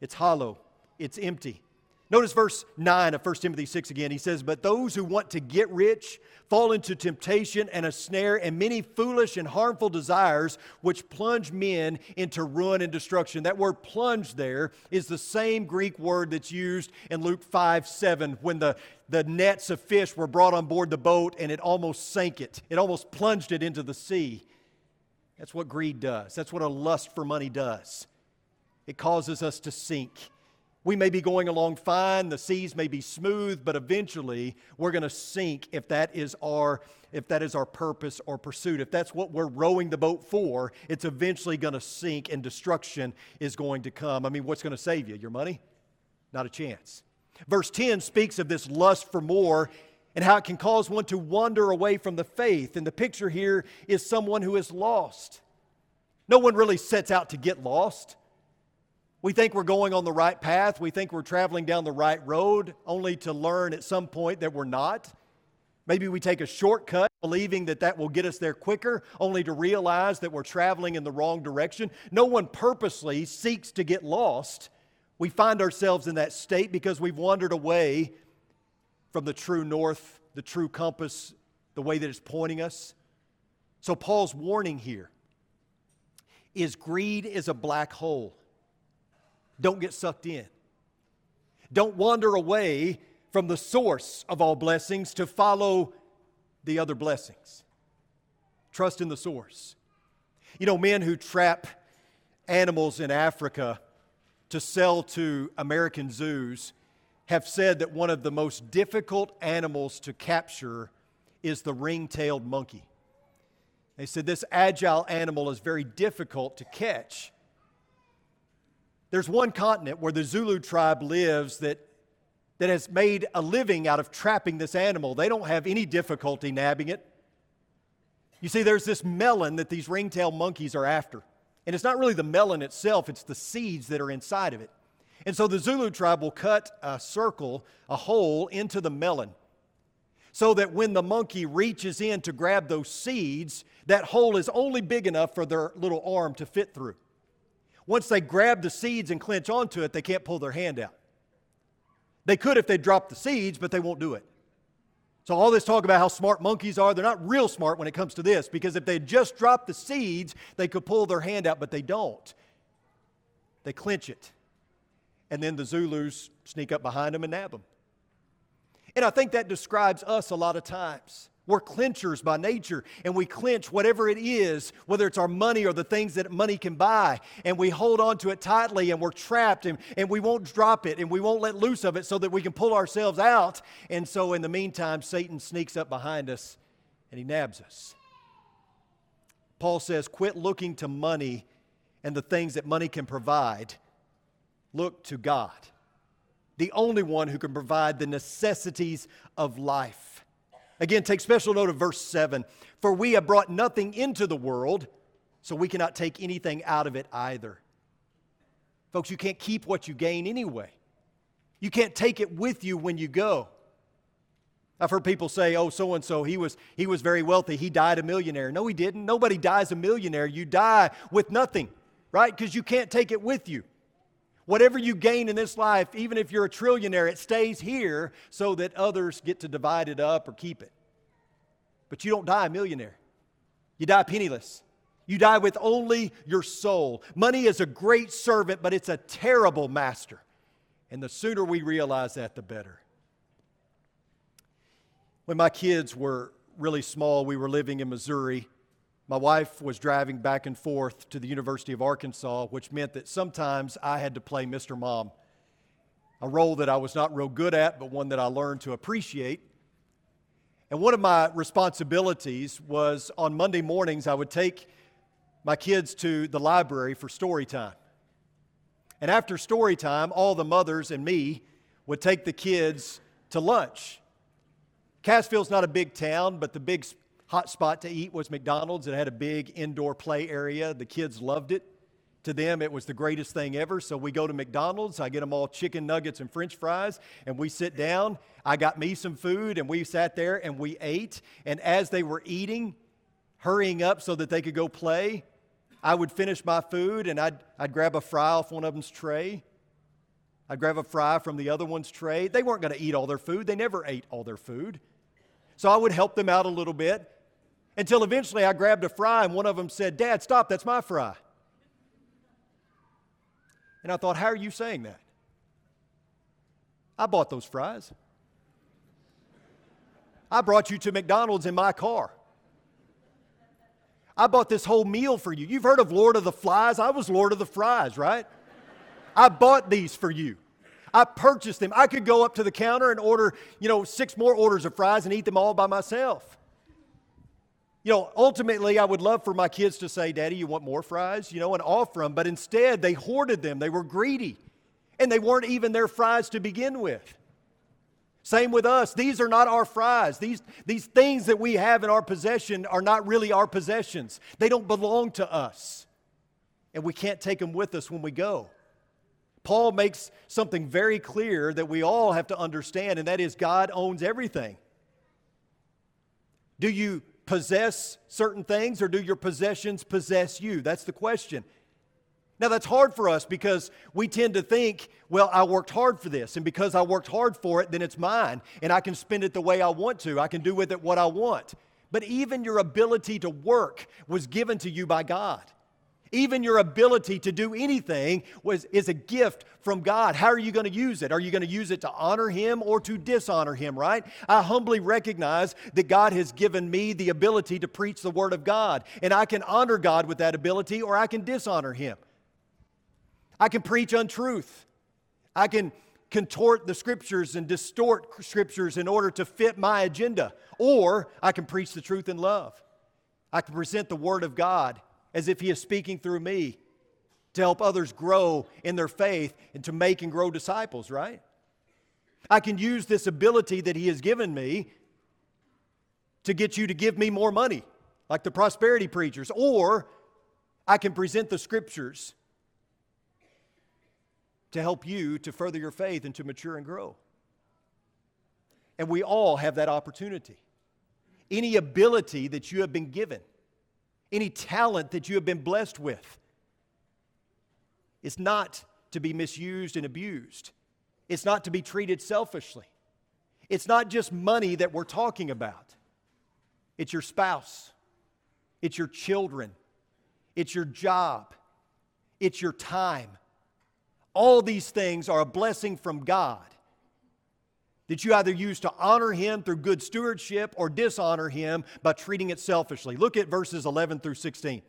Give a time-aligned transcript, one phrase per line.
[0.00, 0.58] It's hollow,
[0.98, 1.62] it's empty.
[2.10, 4.10] Notice verse 9 of 1 Timothy 6 again.
[4.10, 8.36] He says, But those who want to get rich fall into temptation and a snare
[8.36, 13.42] and many foolish and harmful desires, which plunge men into ruin and destruction.
[13.42, 18.38] That word plunge there is the same Greek word that's used in Luke 5 7
[18.40, 18.76] when the,
[19.10, 22.62] the nets of fish were brought on board the boat and it almost sank it,
[22.70, 24.46] it almost plunged it into the sea.
[25.38, 28.06] That's what greed does, that's what a lust for money does.
[28.86, 30.30] It causes us to sink
[30.84, 35.02] we may be going along fine, the seas may be smooth, but eventually we're going
[35.02, 36.80] to sink if that is our
[37.10, 38.80] if that is our purpose or pursuit.
[38.80, 43.14] If that's what we're rowing the boat for, it's eventually going to sink and destruction
[43.40, 44.26] is going to come.
[44.26, 45.16] I mean, what's going to save you?
[45.16, 45.60] Your money?
[46.34, 47.02] Not a chance.
[47.46, 49.70] Verse 10 speaks of this lust for more
[50.14, 52.76] and how it can cause one to wander away from the faith.
[52.76, 55.40] And the picture here is someone who is lost.
[56.28, 58.16] No one really sets out to get lost.
[59.20, 60.80] We think we're going on the right path.
[60.80, 64.52] We think we're traveling down the right road, only to learn at some point that
[64.52, 65.12] we're not.
[65.88, 69.52] Maybe we take a shortcut, believing that that will get us there quicker, only to
[69.52, 71.90] realize that we're traveling in the wrong direction.
[72.12, 74.68] No one purposely seeks to get lost.
[75.18, 78.12] We find ourselves in that state because we've wandered away
[79.10, 81.34] from the true north, the true compass,
[81.74, 82.94] the way that it's pointing us.
[83.80, 85.10] So, Paul's warning here
[86.54, 88.37] is greed is a black hole.
[89.60, 90.46] Don't get sucked in.
[91.72, 93.00] Don't wander away
[93.30, 95.92] from the source of all blessings to follow
[96.64, 97.64] the other blessings.
[98.72, 99.76] Trust in the source.
[100.58, 101.66] You know, men who trap
[102.46, 103.80] animals in Africa
[104.48, 106.72] to sell to American zoos
[107.26, 110.90] have said that one of the most difficult animals to capture
[111.42, 112.84] is the ring tailed monkey.
[113.96, 117.32] They said this agile animal is very difficult to catch
[119.10, 121.78] there's one continent where the Zulu tribe lives that,
[122.58, 125.14] that has made a living out of trapping this animal.
[125.14, 127.04] They don't have any difficulty nabbing it.
[128.40, 131.22] You see, there's this melon that these ringtail monkeys are after.
[131.66, 134.70] And it's not really the melon itself, it's the seeds that are inside of it.
[135.26, 139.30] And so the Zulu tribe will cut a circle, a hole into the melon,
[140.32, 144.80] so that when the monkey reaches in to grab those seeds, that hole is only
[144.80, 146.94] big enough for their little arm to fit through.
[147.88, 150.92] Once they grab the seeds and clench onto it, they can't pull their hand out.
[152.26, 154.26] They could if they dropped the seeds, but they won't do it.
[155.24, 157.94] So, all this talk about how smart monkeys are, they're not real smart when it
[157.94, 161.46] comes to this because if they just dropped the seeds, they could pull their hand
[161.46, 162.34] out, but they don't.
[163.64, 164.32] They clench it.
[165.30, 167.62] And then the Zulus sneak up behind them and nab them.
[168.94, 171.30] And I think that describes us a lot of times.
[171.48, 175.72] We're clenchers by nature, and we clench whatever it is, whether it's our money or
[175.72, 179.10] the things that money can buy, and we hold on to it tightly, and we're
[179.10, 182.18] trapped, and, and we won't drop it, and we won't let loose of it so
[182.18, 183.62] that we can pull ourselves out.
[183.90, 186.58] And so, in the meantime, Satan sneaks up behind us
[187.10, 187.94] and he nabs us.
[189.58, 191.46] Paul says, Quit looking to money
[192.04, 193.74] and the things that money can provide.
[194.74, 195.50] Look to God.
[196.58, 200.17] the only one who can provide the necessities of life.
[200.80, 202.44] Again, take special note of verse 7
[202.80, 204.86] For we have brought nothing into the world,
[205.42, 207.58] so we cannot take anything out of it either.
[208.92, 210.70] Folks, you can't keep what you gain anyway.
[211.60, 213.48] You can't take it with you when you go.
[214.80, 217.56] I've heard people say, oh, so and so, he was, he was very wealthy.
[217.56, 218.52] He died a millionaire.
[218.52, 219.04] No, he didn't.
[219.04, 220.26] Nobody dies a millionaire.
[220.26, 221.68] You die with nothing,
[222.12, 222.34] right?
[222.34, 223.64] Because you can't take it with you.
[224.48, 228.54] Whatever you gain in this life, even if you're a trillionaire, it stays here so
[228.54, 230.72] that others get to divide it up or keep it.
[231.90, 232.96] But you don't die a millionaire,
[233.76, 234.62] you die penniless.
[235.04, 237.02] You die with only your soul.
[237.14, 240.20] Money is a great servant, but it's a terrible master.
[240.90, 242.80] And the sooner we realize that, the better.
[245.26, 248.48] When my kids were really small, we were living in Missouri.
[249.10, 253.08] My wife was driving back and forth to the University of Arkansas, which meant that
[253.08, 254.78] sometimes I had to play Mr.
[254.78, 255.12] Mom,
[256.20, 258.72] a role that I was not real good at, but one that I learned to
[258.72, 259.40] appreciate.
[260.70, 264.68] And one of my responsibilities was on Monday mornings, I would take
[265.42, 267.72] my kids to the library for story time.
[269.00, 271.44] And after story time, all the mothers and me
[271.86, 273.00] would take the kids
[273.30, 274.02] to lunch.
[275.02, 276.84] Cassville's not a big town, but the big
[277.28, 278.86] hot spot to eat was McDonald's.
[278.86, 280.74] It had a big indoor play area.
[280.74, 281.64] The kids loved it.
[282.24, 283.80] To them, it was the greatest thing ever.
[283.80, 284.98] So we go to McDonald's.
[284.98, 288.18] I get them all chicken nuggets and french fries, and we sit down.
[288.44, 291.22] I got me some food, and we sat there and we ate.
[291.46, 292.74] And as they were eating,
[293.38, 295.24] hurrying up so that they could go play,
[295.82, 298.90] I would finish my food and I'd, I'd grab a fry off one of them's
[298.90, 299.44] tray.
[300.48, 302.28] I'd grab a fry from the other one's tray.
[302.28, 304.80] They weren't going to eat all their food, they never ate all their food.
[305.56, 307.08] So I would help them out a little bit
[307.78, 310.80] until eventually I grabbed a fry and one of them said, Dad, stop, that's my
[310.80, 311.14] fry.
[313.84, 314.98] And I thought, how are you saying that?
[316.98, 317.92] I bought those fries.
[320.30, 322.10] I brought you to McDonald's in my car.
[324.16, 325.46] I bought this whole meal for you.
[325.46, 326.80] You've heard of Lord of the Flies?
[326.80, 328.26] I was Lord of the Fries, right?
[329.14, 330.36] I bought these for you.
[330.92, 331.72] I purchased them.
[331.76, 334.74] I could go up to the counter and order, you know, six more orders of
[334.74, 336.37] fries and eat them all by myself.
[337.88, 340.82] You know, ultimately, I would love for my kids to say, Daddy, you want more
[340.82, 341.32] fries?
[341.32, 342.12] You know, and offer them.
[342.12, 343.58] But instead, they hoarded them.
[343.58, 344.36] They were greedy.
[344.98, 347.14] And they weren't even their fries to begin with.
[348.22, 348.92] Same with us.
[348.92, 350.18] These are not our fries.
[350.18, 354.20] These, these things that we have in our possession are not really our possessions.
[354.38, 355.86] They don't belong to us.
[356.74, 358.50] And we can't take them with us when we go.
[359.44, 363.70] Paul makes something very clear that we all have to understand, and that is God
[363.72, 364.58] owns everything.
[366.60, 370.62] Do you possess certain things or do your possessions possess you?
[370.62, 371.44] That's the question.
[372.40, 376.08] Now, that's hard for us because we tend to think, well, I worked hard for
[376.08, 379.24] this, and because I worked hard for it, then it's mine, and I can spend
[379.24, 380.18] it the way I want to.
[380.18, 381.54] I can do with it what I want.
[381.90, 385.42] But even your ability to work was given to you by God.
[386.12, 390.14] Even your ability to do anything was, is a gift from God.
[390.14, 391.12] How are you going to use it?
[391.12, 394.04] Are you going to use it to honor Him or to dishonor Him, right?
[394.28, 398.44] I humbly recognize that God has given me the ability to preach the Word of
[398.44, 401.96] God, and I can honor God with that ability or I can dishonor Him.
[403.40, 404.66] I can preach untruth.
[405.36, 405.72] I can
[406.10, 411.44] contort the scriptures and distort scriptures in order to fit my agenda, or I can
[411.44, 412.60] preach the truth in love.
[413.32, 414.80] I can present the Word of God
[415.14, 416.58] as if He is speaking through me
[417.34, 421.20] to help others grow in their faith and to make and grow disciples, right?
[422.30, 424.72] I can use this ability that He has given me
[426.24, 427.62] to get you to give me more money,
[428.08, 429.88] like the prosperity preachers, or
[430.66, 432.14] I can present the scriptures
[434.50, 436.96] to help you to further your faith and to mature and grow.
[438.78, 440.38] And we all have that opportunity.
[441.30, 443.20] Any ability that you have been given
[444.12, 446.18] any talent that you have been blessed with.
[448.02, 450.50] is not to be misused and abused,
[451.08, 452.64] it's not to be treated selfishly.
[453.48, 455.74] It's not just money that we're talking about,
[456.76, 457.72] it's your spouse,
[458.62, 459.52] it's your children,
[460.36, 461.34] it's your job,
[462.20, 463.10] it's your time.
[464.14, 466.44] All these things are a blessing from God
[467.88, 472.30] that you either use to honor him through good stewardship or dishonor him by treating
[472.30, 472.96] it selfishly.
[472.96, 474.62] Look at verses 11 through 16.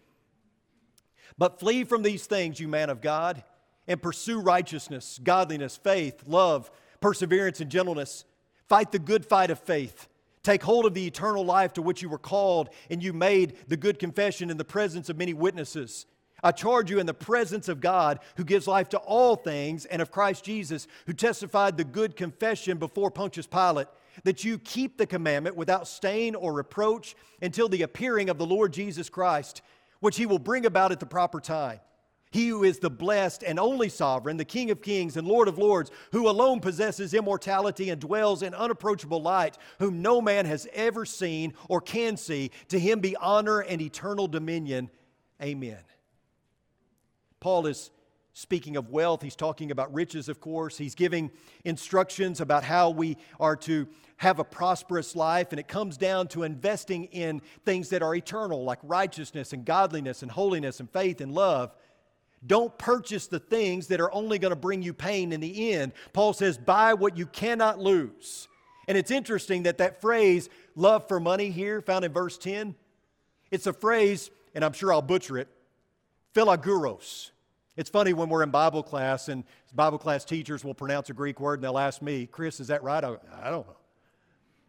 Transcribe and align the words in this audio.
But 1.38 1.60
flee 1.60 1.84
from 1.84 2.02
these 2.02 2.26
things, 2.26 2.60
you 2.60 2.68
man 2.68 2.90
of 2.90 3.02
God, 3.02 3.44
and 3.88 4.02
pursue 4.02 4.40
righteousness, 4.40 5.20
godliness, 5.24 5.78
faith, 5.78 6.24
love, 6.26 6.72
perseverance, 7.02 7.62
and 7.62 7.70
gentleness. 7.70 8.26
Fight 8.68 8.92
the 8.92 9.00
good 9.00 9.26
fight 9.26 9.50
of 9.50 9.60
faith. 9.60 10.08
Take 10.44 10.64
hold 10.64 10.86
of 10.86 10.94
the 10.94 11.06
eternal 11.06 11.44
life 11.44 11.74
to 11.74 11.82
which 11.82 12.02
you 12.02 12.10
were 12.10 12.18
called, 12.18 12.70
and 12.90 13.04
you 13.04 13.14
made 13.14 13.56
the 13.68 13.78
good 13.78 14.00
confession 14.00 14.50
in 14.50 14.58
the 14.58 14.66
presence 14.66 15.10
of 15.10 15.18
many 15.18 15.34
witnesses. 15.34 16.06
I 16.44 16.52
charge 16.52 16.90
you 16.90 17.00
in 17.00 17.06
the 17.06 17.14
presence 17.14 17.68
of 17.68 17.82
God, 17.82 18.20
who 18.36 18.44
gives 18.44 18.68
life 18.68 18.90
to 18.90 18.98
all 18.98 19.36
things, 19.36 19.86
and 19.86 20.02
of 20.02 20.12
Christ 20.12 20.44
Jesus, 20.44 20.88
who 21.06 21.14
testified 21.14 21.78
the 21.78 21.84
good 21.84 22.16
confession 22.16 22.78
before 22.78 23.12
Pontius 23.12 23.48
Pilate, 23.48 23.88
that 24.24 24.44
you 24.44 24.60
keep 24.60 24.98
the 24.98 25.06
commandment 25.06 25.56
without 25.56 25.88
stain 25.88 26.36
or 26.36 26.54
reproach 26.54 27.16
until 27.42 27.70
the 27.70 27.84
appearing 27.84 28.30
of 28.30 28.38
the 28.38 28.46
Lord 28.46 28.74
Jesus 28.74 29.10
Christ, 29.10 29.62
which 30.00 30.18
he 30.18 30.26
will 30.26 30.40
bring 30.40 30.66
about 30.66 30.92
at 30.92 31.00
the 31.00 31.06
proper 31.06 31.40
time. 31.40 31.80
He 32.32 32.50
who 32.50 32.64
is 32.64 32.78
the 32.78 32.92
blessed 32.92 33.44
and 33.44 33.60
only 33.60 33.90
sovereign, 33.90 34.38
the 34.38 34.46
King 34.46 34.70
of 34.70 34.84
kings 34.84 35.18
and 35.18 35.28
Lord 35.28 35.48
of 35.48 35.58
lords, 35.58 35.90
who 36.12 36.30
alone 36.30 36.60
possesses 36.60 37.16
immortality 37.16 37.90
and 37.90 38.00
dwells 38.00 38.44
in 38.44 38.54
unapproachable 38.54 39.22
light, 39.22 39.58
whom 39.80 40.04
no 40.04 40.22
man 40.22 40.46
has 40.46 40.68
ever 40.74 41.06
seen 41.06 41.54
or 41.70 41.82
can 41.82 42.18
see, 42.18 42.52
to 42.68 42.80
him 42.80 43.00
be 43.00 43.16
honor 43.16 43.62
and 43.62 43.82
eternal 43.82 44.28
dominion. 44.28 44.92
Amen. 45.42 45.80
Paul 47.40 47.68
is 47.68 47.92
speaking 48.34 48.78
of 48.78 48.90
wealth. 48.90 49.22
He's 49.22 49.36
talking 49.36 49.72
about 49.72 49.94
riches, 49.94 50.30
of 50.30 50.40
course. 50.40 50.78
He's 50.78 50.96
giving 50.96 51.32
instructions 51.66 52.42
about 52.42 52.64
how 52.64 52.90
we 52.90 53.18
are 53.40 53.56
to 53.58 53.88
have 54.18 54.40
a 54.40 54.44
prosperous 54.44 55.16
life, 55.16 55.48
and 55.52 55.60
it 55.60 55.68
comes 55.68 55.98
down 55.98 56.28
to 56.30 56.44
investing 56.44 57.06
in 57.06 57.42
things 57.66 57.90
that 57.90 58.02
are 58.02 58.16
eternal, 58.16 58.64
like 58.64 58.80
righteousness 58.84 59.54
and 59.54 59.66
godliness 59.66 60.22
and 60.22 60.32
holiness 60.32 60.80
and 60.80 60.90
faith 60.90 61.22
and 61.22 61.34
love. 61.34 61.74
Don't 62.46 62.78
purchase 62.78 63.28
the 63.28 63.40
things 63.40 63.88
that 63.88 64.00
are 64.00 64.14
only 64.14 64.40
going 64.40 64.52
to 64.52 64.56
bring 64.56 64.82
you 64.82 64.94
pain 64.94 65.34
in 65.34 65.42
the 65.42 65.74
end. 65.74 65.94
Paul 66.14 66.34
says, 66.34 66.58
buy 66.58 66.94
what 66.94 67.18
you 67.18 67.26
cannot 67.26 67.80
lose. 67.80 68.48
And 68.88 68.98
it's 68.98 69.12
interesting 69.12 69.64
that 69.64 69.78
that 69.80 70.02
phrase, 70.02 70.50
love 70.76 71.08
for 71.08 71.20
money, 71.20 71.50
here, 71.50 71.82
found 71.82 72.06
in 72.06 72.14
verse 72.14 72.38
10, 72.38 72.76
it's 73.52 73.68
a 73.68 73.74
phrase, 73.74 74.32
and 74.56 74.64
I'm 74.64 74.74
sure 74.74 74.94
I'll 74.94 75.02
butcher 75.02 75.38
it, 75.38 75.48
philaguros. 76.34 77.32
It's 77.78 77.90
funny 77.90 78.14
when 78.14 78.30
we're 78.30 78.44
in 78.44 78.50
Bible 78.50 78.84
class 78.84 79.30
and 79.30 79.44
Bible 79.74 79.98
class 79.98 80.26
teachers 80.26 80.64
will 80.64 80.74
pronounce 80.74 81.10
a 81.10 81.14
Greek 81.14 81.40
word 81.40 81.56
and 81.56 81.64
they'll 81.64 81.78
ask 81.78 82.02
me, 82.02 82.26
Chris, 82.26 82.60
is 82.60 82.68
that 82.68 82.84
right? 82.84 83.04
I, 83.04 83.16
I 83.42 83.50
don't 83.50 83.66
know. 83.66 83.78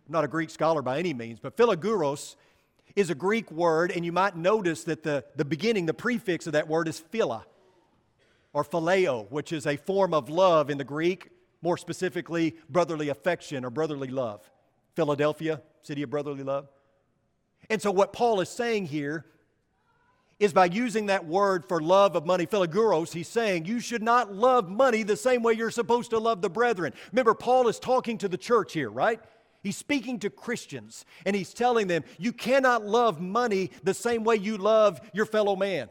I'm 0.07 0.13
not 0.13 0.25
a 0.25 0.29
Greek 0.29 0.51
scholar 0.51 0.83
by 0.83 0.99
any 0.99 1.13
means, 1.13 1.41
but 1.41 1.57
philaguros 1.57 2.37
is 2.97 3.11
a 3.11 3.15
Greek 3.15 3.51
word, 3.51 3.93
and 3.93 4.05
you 4.05 4.13
might 4.13 4.37
notice 4.37 4.85
that 4.85 5.03
the, 5.03 5.25
the 5.37 5.45
beginning, 5.45 5.87
the 5.87 5.95
prefix 5.95 6.47
of 6.47 6.53
that 6.55 6.69
word 6.69 6.89
is 6.89 6.99
phila 6.99 7.45
or 8.53 8.65
phileo, 8.65 9.31
which 9.31 9.53
is 9.53 9.67
a 9.67 9.77
form 9.77 10.13
of 10.13 10.29
love 10.29 10.71
in 10.71 10.79
the 10.79 10.85
Greek, 10.85 11.31
more 11.63 11.77
specifically, 11.77 12.57
brotherly 12.69 13.09
affection 13.09 13.65
or 13.65 13.71
brotherly 13.71 14.09
love. 14.09 14.49
Philadelphia, 14.95 15.63
city 15.83 16.03
of 16.03 16.11
brotherly 16.11 16.43
love. 16.43 16.69
And 17.69 17.81
so, 17.81 17.91
what 17.91 18.13
Paul 18.13 18.41
is 18.41 18.49
saying 18.49 18.87
here 18.87 19.25
is 20.41 20.55
by 20.55 20.65
using 20.65 21.07
that 21.07 21.27
word 21.27 21.67
for 21.69 21.81
love 21.81 22.17
of 22.17 22.27
money, 22.27 22.47
philaguros, 22.47 23.13
he's 23.13 23.29
saying 23.29 23.67
you 23.67 23.79
should 23.79 24.03
not 24.03 24.35
love 24.35 24.69
money 24.69 25.03
the 25.03 25.17
same 25.17 25.43
way 25.43 25.53
you're 25.53 25.71
supposed 25.71 26.11
to 26.11 26.19
love 26.19 26.41
the 26.41 26.51
brethren. 26.51 26.93
Remember, 27.13 27.35
Paul 27.35 27.69
is 27.69 27.79
talking 27.79 28.19
to 28.19 28.29
the 28.29 28.39
church 28.39 28.73
here, 28.73 28.91
right? 28.91 29.21
He's 29.63 29.77
speaking 29.77 30.19
to 30.21 30.31
Christians 30.31 31.05
and 31.27 31.37
he's 31.37 31.53
telling 31.53 31.87
them 31.87 32.03
you 32.19 32.33
cannot 32.33 32.87
love 32.87 33.21
money 33.21 33.71
the 33.85 33.93
same 33.93 34.25
way 34.25 34.37
you 34.37 34.57
love 34.57 34.99
your 35.13 35.27
fellow 35.27 35.55
man. 35.55 35.91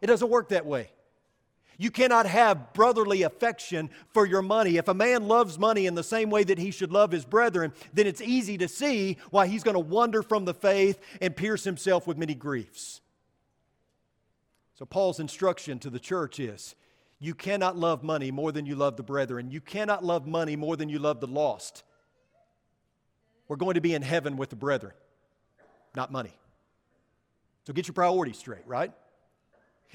It 0.00 0.06
doesn't 0.06 0.30
work 0.30 0.50
that 0.50 0.64
way. 0.64 0.90
You 1.78 1.90
cannot 1.90 2.26
have 2.26 2.72
brotherly 2.74 3.22
affection 3.22 3.90
for 4.12 4.24
your 4.24 4.42
money. 4.42 4.76
If 4.76 4.86
a 4.86 4.94
man 4.94 5.26
loves 5.26 5.58
money 5.58 5.86
in 5.86 5.96
the 5.96 6.04
same 6.04 6.30
way 6.30 6.44
that 6.44 6.58
he 6.58 6.70
should 6.70 6.92
love 6.92 7.10
his 7.10 7.24
brethren, 7.24 7.72
then 7.92 8.06
it's 8.06 8.20
easy 8.20 8.56
to 8.58 8.68
see 8.68 9.16
why 9.30 9.48
he's 9.48 9.64
going 9.64 9.74
to 9.74 9.80
wander 9.80 10.22
from 10.22 10.44
the 10.44 10.54
faith 10.54 11.00
and 11.20 11.34
pierce 11.34 11.64
himself 11.64 12.06
with 12.06 12.16
many 12.16 12.36
griefs. 12.36 13.00
So, 14.82 14.86
Paul's 14.86 15.20
instruction 15.20 15.78
to 15.78 15.90
the 15.90 16.00
church 16.00 16.40
is 16.40 16.74
you 17.20 17.36
cannot 17.36 17.76
love 17.76 18.02
money 18.02 18.32
more 18.32 18.50
than 18.50 18.66
you 18.66 18.74
love 18.74 18.96
the 18.96 19.04
brethren. 19.04 19.48
You 19.48 19.60
cannot 19.60 20.04
love 20.04 20.26
money 20.26 20.56
more 20.56 20.76
than 20.76 20.88
you 20.88 20.98
love 20.98 21.20
the 21.20 21.28
lost. 21.28 21.84
We're 23.46 23.54
going 23.54 23.74
to 23.74 23.80
be 23.80 23.94
in 23.94 24.02
heaven 24.02 24.36
with 24.36 24.50
the 24.50 24.56
brethren, 24.56 24.94
not 25.94 26.10
money. 26.10 26.36
So, 27.64 27.72
get 27.72 27.86
your 27.86 27.94
priorities 27.94 28.38
straight, 28.38 28.66
right? 28.66 28.92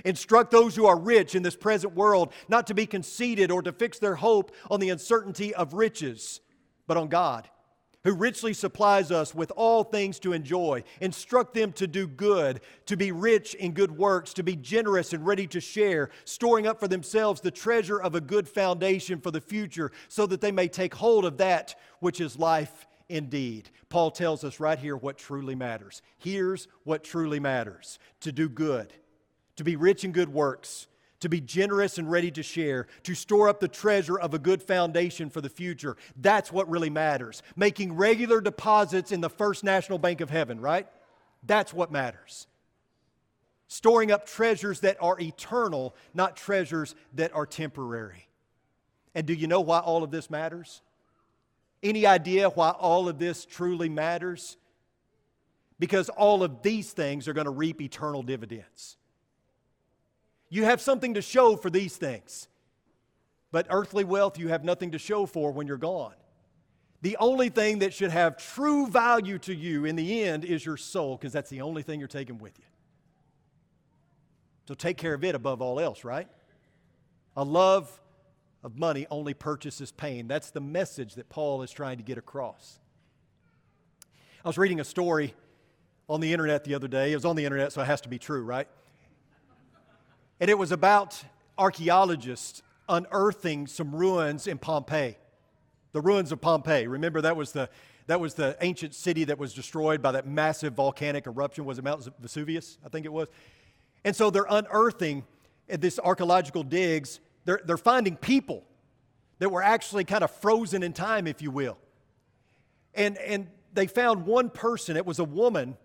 Instruct 0.06 0.52
those 0.52 0.73
who 0.73 0.86
are 0.86 0.97
rich 0.97 1.36
in 1.36 1.43
this 1.43 1.58
present 1.58 1.93
world 1.93 2.32
not 2.47 2.67
to 2.67 2.73
be 2.73 2.86
conceited 2.86 3.52
or 3.52 3.62
to 3.63 3.73
fix 3.73 4.00
their 4.00 4.15
hope 4.15 4.56
on 4.71 4.80
the 4.80 4.89
uncertainty 4.89 5.54
of 5.54 5.73
riches, 5.73 6.39
but 6.88 6.95
on 6.95 7.10
God 7.10 7.50
who 8.08 8.13
richly 8.13 8.54
supplies 8.54 9.12
us 9.12 9.36
with 9.36 9.52
all 9.58 9.84
things 9.84 10.17
to 10.17 10.32
enjoy. 10.32 10.82
Instruct 11.02 11.54
them 11.54 11.74
to 11.74 11.86
do 11.86 12.08
good, 12.08 12.62
to 12.86 12.96
be 12.96 13.12
rich 13.12 13.54
in 13.56 13.74
good 13.74 13.91
works, 13.91 14.34
to 14.34 14.43
be 14.43 14.56
generous 14.56 15.12
and 15.12 15.28
ready 15.28 15.46
to 15.46 15.60
share, 15.60 16.10
storing 16.24 16.65
up 16.65 16.80
for 16.80 16.88
themselves 16.88 17.41
the 17.41 17.52
treasure 17.52 18.02
of 18.02 18.15
a 18.15 18.22
good 18.22 18.48
foundation 18.48 19.20
for 19.20 19.30
the 19.30 19.41
future, 19.41 19.91
so 20.08 20.26
that 20.26 20.39
they 20.39 20.54
may 20.54 20.70
take 20.70 20.96
hold 20.96 21.26
of 21.26 21.36
that 21.36 21.76
which 22.00 22.22
is 22.22 22.39
life 22.39 22.88
indeed. 23.10 23.70
Paul 23.89 24.12
tells 24.12 24.46
us 24.46 24.62
right 24.62 24.80
here 24.80 24.96
what 24.96 25.17
truly 25.17 25.56
matters. 25.56 26.02
Here's 26.17 26.70
what 26.86 27.04
truly 27.04 27.41
matters 27.41 28.00
to 28.22 28.32
do 28.32 28.48
good, 28.48 28.93
to 29.58 29.65
be 29.65 29.76
rich 29.76 30.06
in 30.06 30.13
good 30.13 30.30
works 30.30 30.88
to 31.19 31.30
be 31.30 31.41
generous 31.41 31.97
and 31.97 32.10
ready 32.10 32.32
to 32.32 32.43
share, 32.43 32.88
to 33.03 33.15
store 33.15 33.49
up 33.49 33.60
the 33.60 33.67
treasure 33.67 34.19
of 34.19 34.34
a 34.34 34.39
good 34.39 34.62
foundation 34.62 35.30
for 35.30 35.41
the 35.41 35.49
future. 35.49 35.97
That's 36.15 36.51
what 36.51 36.69
really 36.69 36.89
matters. 36.89 37.41
Making 37.56 37.93
regular 37.93 38.41
deposits 38.41 39.12
in 39.12 39.21
the 39.21 39.30
First 39.30 39.63
National 39.63 39.97
Bank 39.97 40.21
of 40.21 40.30
Heaven, 40.30 40.60
right? 40.60 40.88
That's 41.43 41.73
what 41.73 41.91
matters. 41.91 42.47
Storing 43.67 44.12
up 44.12 44.25
treasures 44.25 44.82
that 44.82 44.97
are 45.01 45.19
eternal, 45.19 45.95
not 46.13 46.38
treasures 46.38 46.95
that 47.13 47.34
are 47.34 47.45
temporary. 47.45 48.27
And 49.13 49.25
do 49.25 49.34
you 49.34 49.47
know 49.47 49.62
why 49.62 49.80
all 49.80 50.03
of 50.03 50.12
this 50.12 50.30
matters? 50.30 50.82
Any 51.84 52.06
idea 52.06 52.49
why 52.49 52.69
all 52.69 53.10
of 53.10 53.19
this 53.19 53.45
truly 53.45 53.89
matters? 53.89 54.58
Because 55.80 56.10
all 56.10 56.43
of 56.43 56.62
these 56.62 56.91
things 56.91 57.27
are 57.27 57.34
going 57.34 57.45
to 57.45 57.51
reap 57.51 57.82
eternal 57.82 58.23
dividends. 58.23 58.97
You 60.50 60.64
have 60.64 60.82
something 60.82 61.14
to 61.16 61.22
show 61.22 61.56
for 61.56 61.70
these 61.70 61.98
things. 61.98 62.48
But 63.52 63.68
earthly 63.70 64.04
wealth, 64.04 64.38
you 64.38 64.50
have 64.50 64.64
nothing 64.64 64.92
to 64.92 65.00
show 65.00 65.26
for 65.26 65.52
when 65.52 65.68
you're 65.68 65.78
gone. 65.78 66.14
The 67.02 67.18
only 67.18 67.50
thing 67.50 67.80
that 67.80 67.94
should 67.94 68.12
have 68.12 68.38
true 68.38 68.88
value 68.88 69.38
to 69.40 69.54
you 69.54 69.86
in 69.86 69.96
the 69.96 70.24
end 70.24 70.44
is 70.44 70.66
your 70.66 70.78
soul, 70.78 71.16
because 71.16 71.32
that's 71.32 71.50
the 71.50 71.62
only 71.62 71.84
thing 71.84 72.00
you're 72.00 72.08
taking 72.08 72.40
with 72.40 72.58
you. 72.58 72.66
So 74.68 74.74
take 74.74 74.98
care 74.98 75.14
of 75.14 75.24
it 75.24 75.36
above 75.36 75.62
all 75.62 75.80
else, 75.80 76.04
right? 76.04 76.28
A 77.38 77.44
love 77.44 78.02
of 78.64 78.78
money 78.78 79.08
only 79.10 79.34
purchases 79.34 79.92
pain. 79.92 80.28
That's 80.28 80.50
the 80.52 80.60
message 80.60 81.16
that 81.16 81.30
Paul 81.30 81.62
is 81.62 81.72
trying 81.72 81.98
to 81.98 82.04
get 82.04 82.18
across. 82.18 82.80
I 84.44 84.50
was 84.50 84.58
reading 84.58 84.80
a 84.80 84.84
story 84.84 85.36
on 86.10 86.20
the 86.20 86.34
internet 86.34 86.64
the 86.64 86.74
other 86.74 86.88
day. 86.88 87.12
It 87.12 87.16
was 87.16 87.26
on 87.26 87.36
the 87.36 87.46
internet, 87.46 87.72
so 87.72 87.82
it 87.82 87.86
has 87.86 88.02
to 88.02 88.10
be 88.10 88.18
true, 88.20 88.44
right? 88.44 88.68
And 90.39 90.50
it 90.50 90.58
was 90.58 90.71
about 90.71 91.23
archaeologists 91.58 92.62
unearthing 92.88 93.67
some 93.67 93.93
ruins 93.93 94.47
in 94.47 94.58
Pompeii. 94.58 95.17
The 95.93 96.02
ruins 96.02 96.32
of 96.32 96.41
Pompeii. 96.41 96.88
Remember, 96.88 97.21
that 97.21 97.36
was 97.36 97.52
the, 97.52 97.69
that 98.08 98.19
was 98.19 98.36
the 98.36 98.56
ancient 98.62 98.93
city 98.93 99.26
that 99.26 99.39
was 99.39 99.54
destroyed 99.54 100.02
by 100.02 100.12
that 100.13 100.28
massive 100.28 100.73
volcanic 100.73 101.28
eruption. 101.28 101.65
Was 101.65 101.80
it 101.80 101.84
Mount 101.84 102.08
Vesuvius? 102.19 102.78
I 102.86 102.89
think 102.89 103.06
it 103.06 103.12
was. 103.12 103.28
And 104.06 104.15
so 104.15 104.30
they're 104.30 104.45
unearthing 104.50 105.26
this 105.67 106.00
archaeological 106.00 106.63
digs. 106.63 107.19
They're, 107.45 107.62
they're 107.65 107.78
finding 107.78 108.15
people 108.15 108.63
that 109.39 109.50
were 109.50 109.63
actually 109.63 110.04
kind 110.04 110.23
of 110.23 110.32
frozen 110.32 110.84
in 110.84 110.93
time, 110.93 111.28
if 111.28 111.41
you 111.41 111.52
will. 111.52 111.78
And, 112.93 113.17
and 113.17 113.47
they 113.73 113.88
found 113.88 114.26
one 114.26 114.50
person, 114.50 114.97
it 114.97 115.06
was 115.06 115.19
a 115.19 115.23
woman 115.23 115.78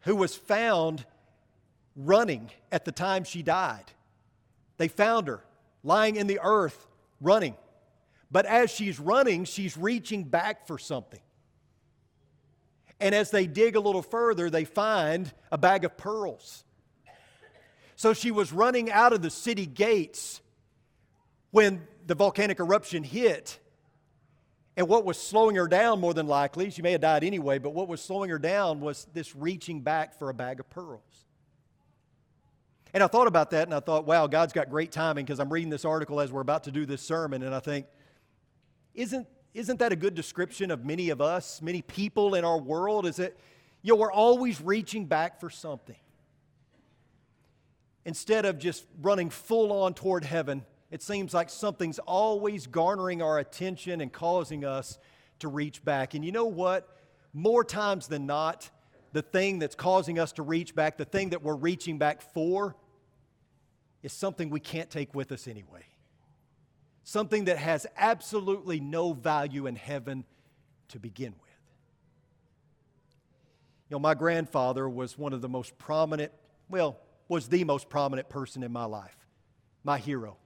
who 0.00 0.16
was 0.16 0.34
found 0.34 1.04
running 2.06 2.50
at 2.72 2.84
the 2.84 2.92
time 2.92 3.24
she 3.24 3.42
died. 3.42 3.84
They 4.76 4.88
found 4.88 5.28
her 5.28 5.42
lying 5.82 6.16
in 6.16 6.26
the 6.26 6.40
earth, 6.42 6.86
running. 7.20 7.56
But 8.30 8.46
as 8.46 8.70
she's 8.70 9.00
running, 9.00 9.44
she's 9.44 9.76
reaching 9.76 10.24
back 10.24 10.66
for 10.66 10.78
something. 10.78 11.20
And 13.00 13.14
as 13.14 13.30
they 13.30 13.46
dig 13.46 13.76
a 13.76 13.80
little 13.80 14.02
further, 14.02 14.50
they 14.50 14.64
find 14.64 15.32
a 15.50 15.58
bag 15.58 15.84
of 15.84 15.96
pearls. 15.96 16.64
So 17.96 18.12
she 18.12 18.30
was 18.30 18.52
running 18.52 18.90
out 18.90 19.12
of 19.12 19.22
the 19.22 19.30
city 19.30 19.66
gates 19.66 20.40
when 21.50 21.86
the 22.06 22.14
volcanic 22.14 22.60
eruption 22.60 23.02
hit. 23.02 23.58
And 24.76 24.88
what 24.88 25.04
was 25.04 25.18
slowing 25.18 25.56
her 25.56 25.66
down, 25.66 26.00
more 26.00 26.14
than 26.14 26.26
likely, 26.26 26.70
she 26.70 26.82
may 26.82 26.92
have 26.92 27.00
died 27.00 27.24
anyway, 27.24 27.58
but 27.58 27.74
what 27.74 27.88
was 27.88 28.00
slowing 28.00 28.30
her 28.30 28.38
down 28.38 28.80
was 28.80 29.06
this 29.12 29.34
reaching 29.34 29.80
back 29.80 30.18
for 30.18 30.30
a 30.30 30.34
bag 30.34 30.60
of 30.60 30.70
pearls. 30.70 31.26
And 32.92 33.02
I 33.02 33.06
thought 33.06 33.26
about 33.26 33.50
that 33.50 33.68
and 33.68 33.74
I 33.74 33.80
thought, 33.80 34.04
wow, 34.06 34.26
God's 34.26 34.52
got 34.52 34.68
great 34.68 34.90
timing 34.92 35.24
because 35.24 35.38
I'm 35.38 35.52
reading 35.52 35.70
this 35.70 35.84
article 35.84 36.20
as 36.20 36.32
we're 36.32 36.40
about 36.40 36.64
to 36.64 36.72
do 36.72 36.86
this 36.86 37.02
sermon. 37.02 37.42
And 37.42 37.54
I 37.54 37.60
think, 37.60 37.86
isn't, 38.94 39.26
isn't 39.54 39.78
that 39.78 39.92
a 39.92 39.96
good 39.96 40.14
description 40.14 40.70
of 40.70 40.84
many 40.84 41.10
of 41.10 41.20
us, 41.20 41.62
many 41.62 41.82
people 41.82 42.34
in 42.34 42.44
our 42.44 42.58
world? 42.58 43.06
Is 43.06 43.18
it, 43.18 43.38
you 43.82 43.94
know, 43.94 44.00
we're 44.00 44.12
always 44.12 44.60
reaching 44.60 45.06
back 45.06 45.40
for 45.40 45.50
something. 45.50 45.96
instead 48.04 48.44
of 48.44 48.58
just 48.58 48.86
running 49.00 49.30
full 49.30 49.72
on 49.72 49.94
toward 49.94 50.24
heaven, 50.24 50.64
it 50.90 51.02
seems 51.02 51.34
like 51.34 51.50
something's 51.50 51.98
always 52.00 52.66
garnering 52.66 53.22
our 53.22 53.38
attention 53.38 54.00
and 54.00 54.12
causing 54.12 54.64
us 54.64 54.98
to 55.38 55.48
reach 55.48 55.84
back. 55.84 56.14
And 56.14 56.24
you 56.24 56.32
know 56.32 56.46
what? 56.46 56.88
More 57.32 57.62
times 57.62 58.08
than 58.08 58.26
not, 58.26 58.68
the 59.12 59.22
thing 59.22 59.58
that's 59.58 59.74
causing 59.74 60.18
us 60.18 60.32
to 60.32 60.42
reach 60.42 60.74
back, 60.74 60.96
the 60.96 61.04
thing 61.04 61.30
that 61.30 61.42
we're 61.42 61.54
reaching 61.54 61.98
back 61.98 62.20
for, 62.20 62.76
is 64.02 64.12
something 64.12 64.50
we 64.50 64.60
can't 64.60 64.90
take 64.90 65.14
with 65.14 65.32
us 65.32 65.46
anyway. 65.46 65.84
Something 67.04 67.46
that 67.46 67.58
has 67.58 67.86
absolutely 67.96 68.80
no 68.80 69.12
value 69.12 69.66
in 69.66 69.76
heaven 69.76 70.24
to 70.88 70.98
begin 70.98 71.32
with. 71.40 71.50
You 73.88 73.96
know, 73.96 73.98
my 73.98 74.14
grandfather 74.14 74.88
was 74.88 75.18
one 75.18 75.32
of 75.32 75.40
the 75.40 75.48
most 75.48 75.76
prominent, 75.76 76.32
well, 76.68 76.98
was 77.28 77.48
the 77.48 77.64
most 77.64 77.88
prominent 77.88 78.28
person 78.28 78.62
in 78.62 78.72
my 78.72 78.84
life, 78.84 79.16
my 79.82 79.98
hero, 79.98 80.36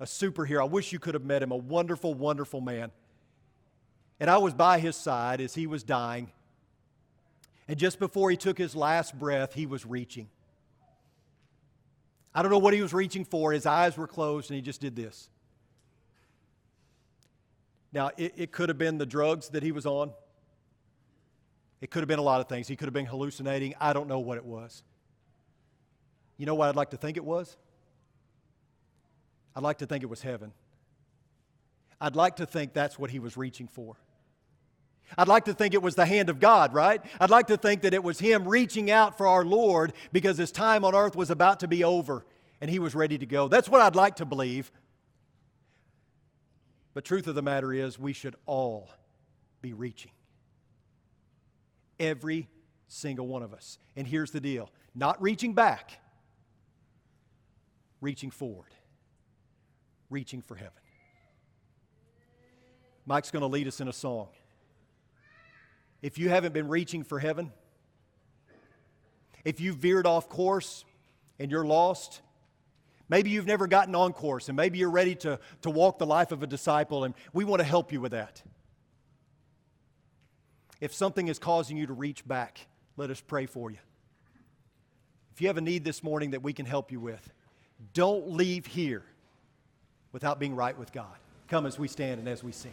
a 0.00 0.04
superhero. 0.04 0.60
I 0.60 0.64
wish 0.64 0.92
you 0.92 0.98
could 0.98 1.14
have 1.14 1.24
met 1.24 1.42
him, 1.42 1.52
a 1.52 1.56
wonderful, 1.56 2.14
wonderful 2.14 2.60
man. 2.60 2.90
And 4.18 4.30
I 4.30 4.38
was 4.38 4.54
by 4.54 4.78
his 4.78 4.96
side 4.96 5.40
as 5.40 5.54
he 5.54 5.66
was 5.66 5.82
dying. 5.82 6.30
And 7.68 7.78
just 7.78 7.98
before 7.98 8.30
he 8.30 8.36
took 8.36 8.56
his 8.56 8.74
last 8.74 9.18
breath, 9.18 9.52
he 9.52 9.66
was 9.66 9.84
reaching. 9.84 10.28
I 12.36 12.42
don't 12.42 12.50
know 12.50 12.58
what 12.58 12.74
he 12.74 12.82
was 12.82 12.92
reaching 12.92 13.24
for. 13.24 13.50
His 13.50 13.64
eyes 13.64 13.96
were 13.96 14.06
closed, 14.06 14.50
and 14.50 14.56
he 14.56 14.60
just 14.60 14.78
did 14.78 14.94
this. 14.94 15.30
Now, 17.94 18.10
it, 18.18 18.34
it, 18.36 18.52
could 18.52 18.68
have 18.68 18.76
been 18.76 18.98
the 18.98 19.06
drugs 19.06 19.48
that 19.48 19.62
he 19.62 19.72
was 19.72 19.86
on. 19.86 20.12
It 21.80 21.90
could 21.90 22.00
have 22.00 22.08
been 22.08 22.18
a 22.18 22.22
lot 22.22 22.42
of 22.42 22.48
things. 22.48 22.68
He 22.68 22.76
could 22.76 22.88
have 22.88 22.92
been 22.92 23.06
hallucinating. 23.06 23.74
I 23.80 23.94
don't 23.94 24.06
know 24.06 24.18
what 24.18 24.36
it 24.36 24.44
was. 24.44 24.82
You 26.36 26.44
know 26.44 26.54
what 26.54 26.68
I'd 26.68 26.76
like 26.76 26.90
to 26.90 26.98
think 26.98 27.16
it 27.16 27.24
was? 27.24 27.56
I'd 29.54 29.62
like 29.62 29.78
to 29.78 29.86
think 29.86 30.02
it 30.02 30.10
was 30.10 30.20
heaven. 30.20 30.52
I'd 31.98 32.16
like 32.16 32.36
to 32.36 32.44
think 32.44 32.74
that's 32.74 32.98
what 32.98 33.10
he 33.10 33.18
was 33.18 33.38
reaching 33.38 33.66
for. 33.66 33.96
I'd 35.16 35.28
like 35.28 35.44
to 35.44 35.54
think 35.54 35.74
it 35.74 35.82
was 35.82 35.94
the 35.94 36.06
hand 36.06 36.28
of 36.28 36.40
God, 36.40 36.74
right? 36.74 37.00
I'd 37.20 37.30
like 37.30 37.46
to 37.48 37.56
think 37.56 37.82
that 37.82 37.94
it 37.94 38.02
was 38.02 38.18
him 38.18 38.46
reaching 38.46 38.90
out 38.90 39.16
for 39.16 39.26
our 39.26 39.44
Lord 39.44 39.92
because 40.12 40.36
his 40.36 40.50
time 40.50 40.84
on 40.84 40.94
earth 40.94 41.16
was 41.16 41.30
about 41.30 41.60
to 41.60 41.68
be 41.68 41.84
over 41.84 42.24
and 42.60 42.70
he 42.70 42.78
was 42.78 42.94
ready 42.94 43.18
to 43.18 43.26
go. 43.26 43.48
That's 43.48 43.68
what 43.68 43.80
I'd 43.80 43.94
like 43.94 44.16
to 44.16 44.24
believe. 44.24 44.72
But 46.94 47.04
truth 47.04 47.26
of 47.26 47.34
the 47.34 47.42
matter 47.42 47.72
is 47.72 47.98
we 47.98 48.12
should 48.12 48.36
all 48.46 48.90
be 49.60 49.72
reaching. 49.72 50.12
Every 52.00 52.48
single 52.88 53.26
one 53.26 53.42
of 53.42 53.52
us. 53.52 53.78
And 53.96 54.06
here's 54.06 54.30
the 54.30 54.40
deal, 54.40 54.70
not 54.94 55.20
reaching 55.20 55.52
back, 55.54 55.98
reaching 58.00 58.30
forward. 58.30 58.72
Reaching 60.08 60.40
for 60.40 60.54
heaven. 60.54 60.70
Mike's 63.06 63.32
going 63.32 63.40
to 63.40 63.48
lead 63.48 63.66
us 63.66 63.80
in 63.80 63.88
a 63.88 63.92
song 63.92 64.28
if 66.06 66.18
you 66.18 66.28
haven't 66.28 66.54
been 66.54 66.68
reaching 66.68 67.02
for 67.02 67.18
heaven, 67.18 67.50
if 69.44 69.58
you've 69.58 69.78
veered 69.78 70.06
off 70.06 70.28
course 70.28 70.84
and 71.40 71.50
you're 71.50 71.64
lost, 71.64 72.20
maybe 73.08 73.30
you've 73.30 73.48
never 73.48 73.66
gotten 73.66 73.96
on 73.96 74.12
course 74.12 74.48
and 74.48 74.54
maybe 74.54 74.78
you're 74.78 74.88
ready 74.88 75.16
to, 75.16 75.40
to 75.62 75.68
walk 75.68 75.98
the 75.98 76.06
life 76.06 76.30
of 76.30 76.44
a 76.44 76.46
disciple, 76.46 77.02
and 77.02 77.12
we 77.32 77.42
want 77.42 77.58
to 77.58 77.64
help 77.64 77.90
you 77.92 78.00
with 78.00 78.12
that. 78.12 78.40
If 80.80 80.94
something 80.94 81.26
is 81.26 81.40
causing 81.40 81.76
you 81.76 81.88
to 81.88 81.92
reach 81.92 82.24
back, 82.24 82.60
let 82.96 83.10
us 83.10 83.20
pray 83.20 83.46
for 83.46 83.72
you. 83.72 83.78
If 85.34 85.40
you 85.40 85.48
have 85.48 85.56
a 85.56 85.60
need 85.60 85.82
this 85.82 86.04
morning 86.04 86.30
that 86.30 86.42
we 86.44 86.52
can 86.52 86.66
help 86.66 86.92
you 86.92 87.00
with, 87.00 87.32
don't 87.94 88.30
leave 88.30 88.64
here 88.64 89.02
without 90.12 90.38
being 90.38 90.54
right 90.54 90.78
with 90.78 90.92
God. 90.92 91.16
Come 91.48 91.66
as 91.66 91.80
we 91.80 91.88
stand 91.88 92.20
and 92.20 92.28
as 92.28 92.44
we 92.44 92.52
sing. 92.52 92.72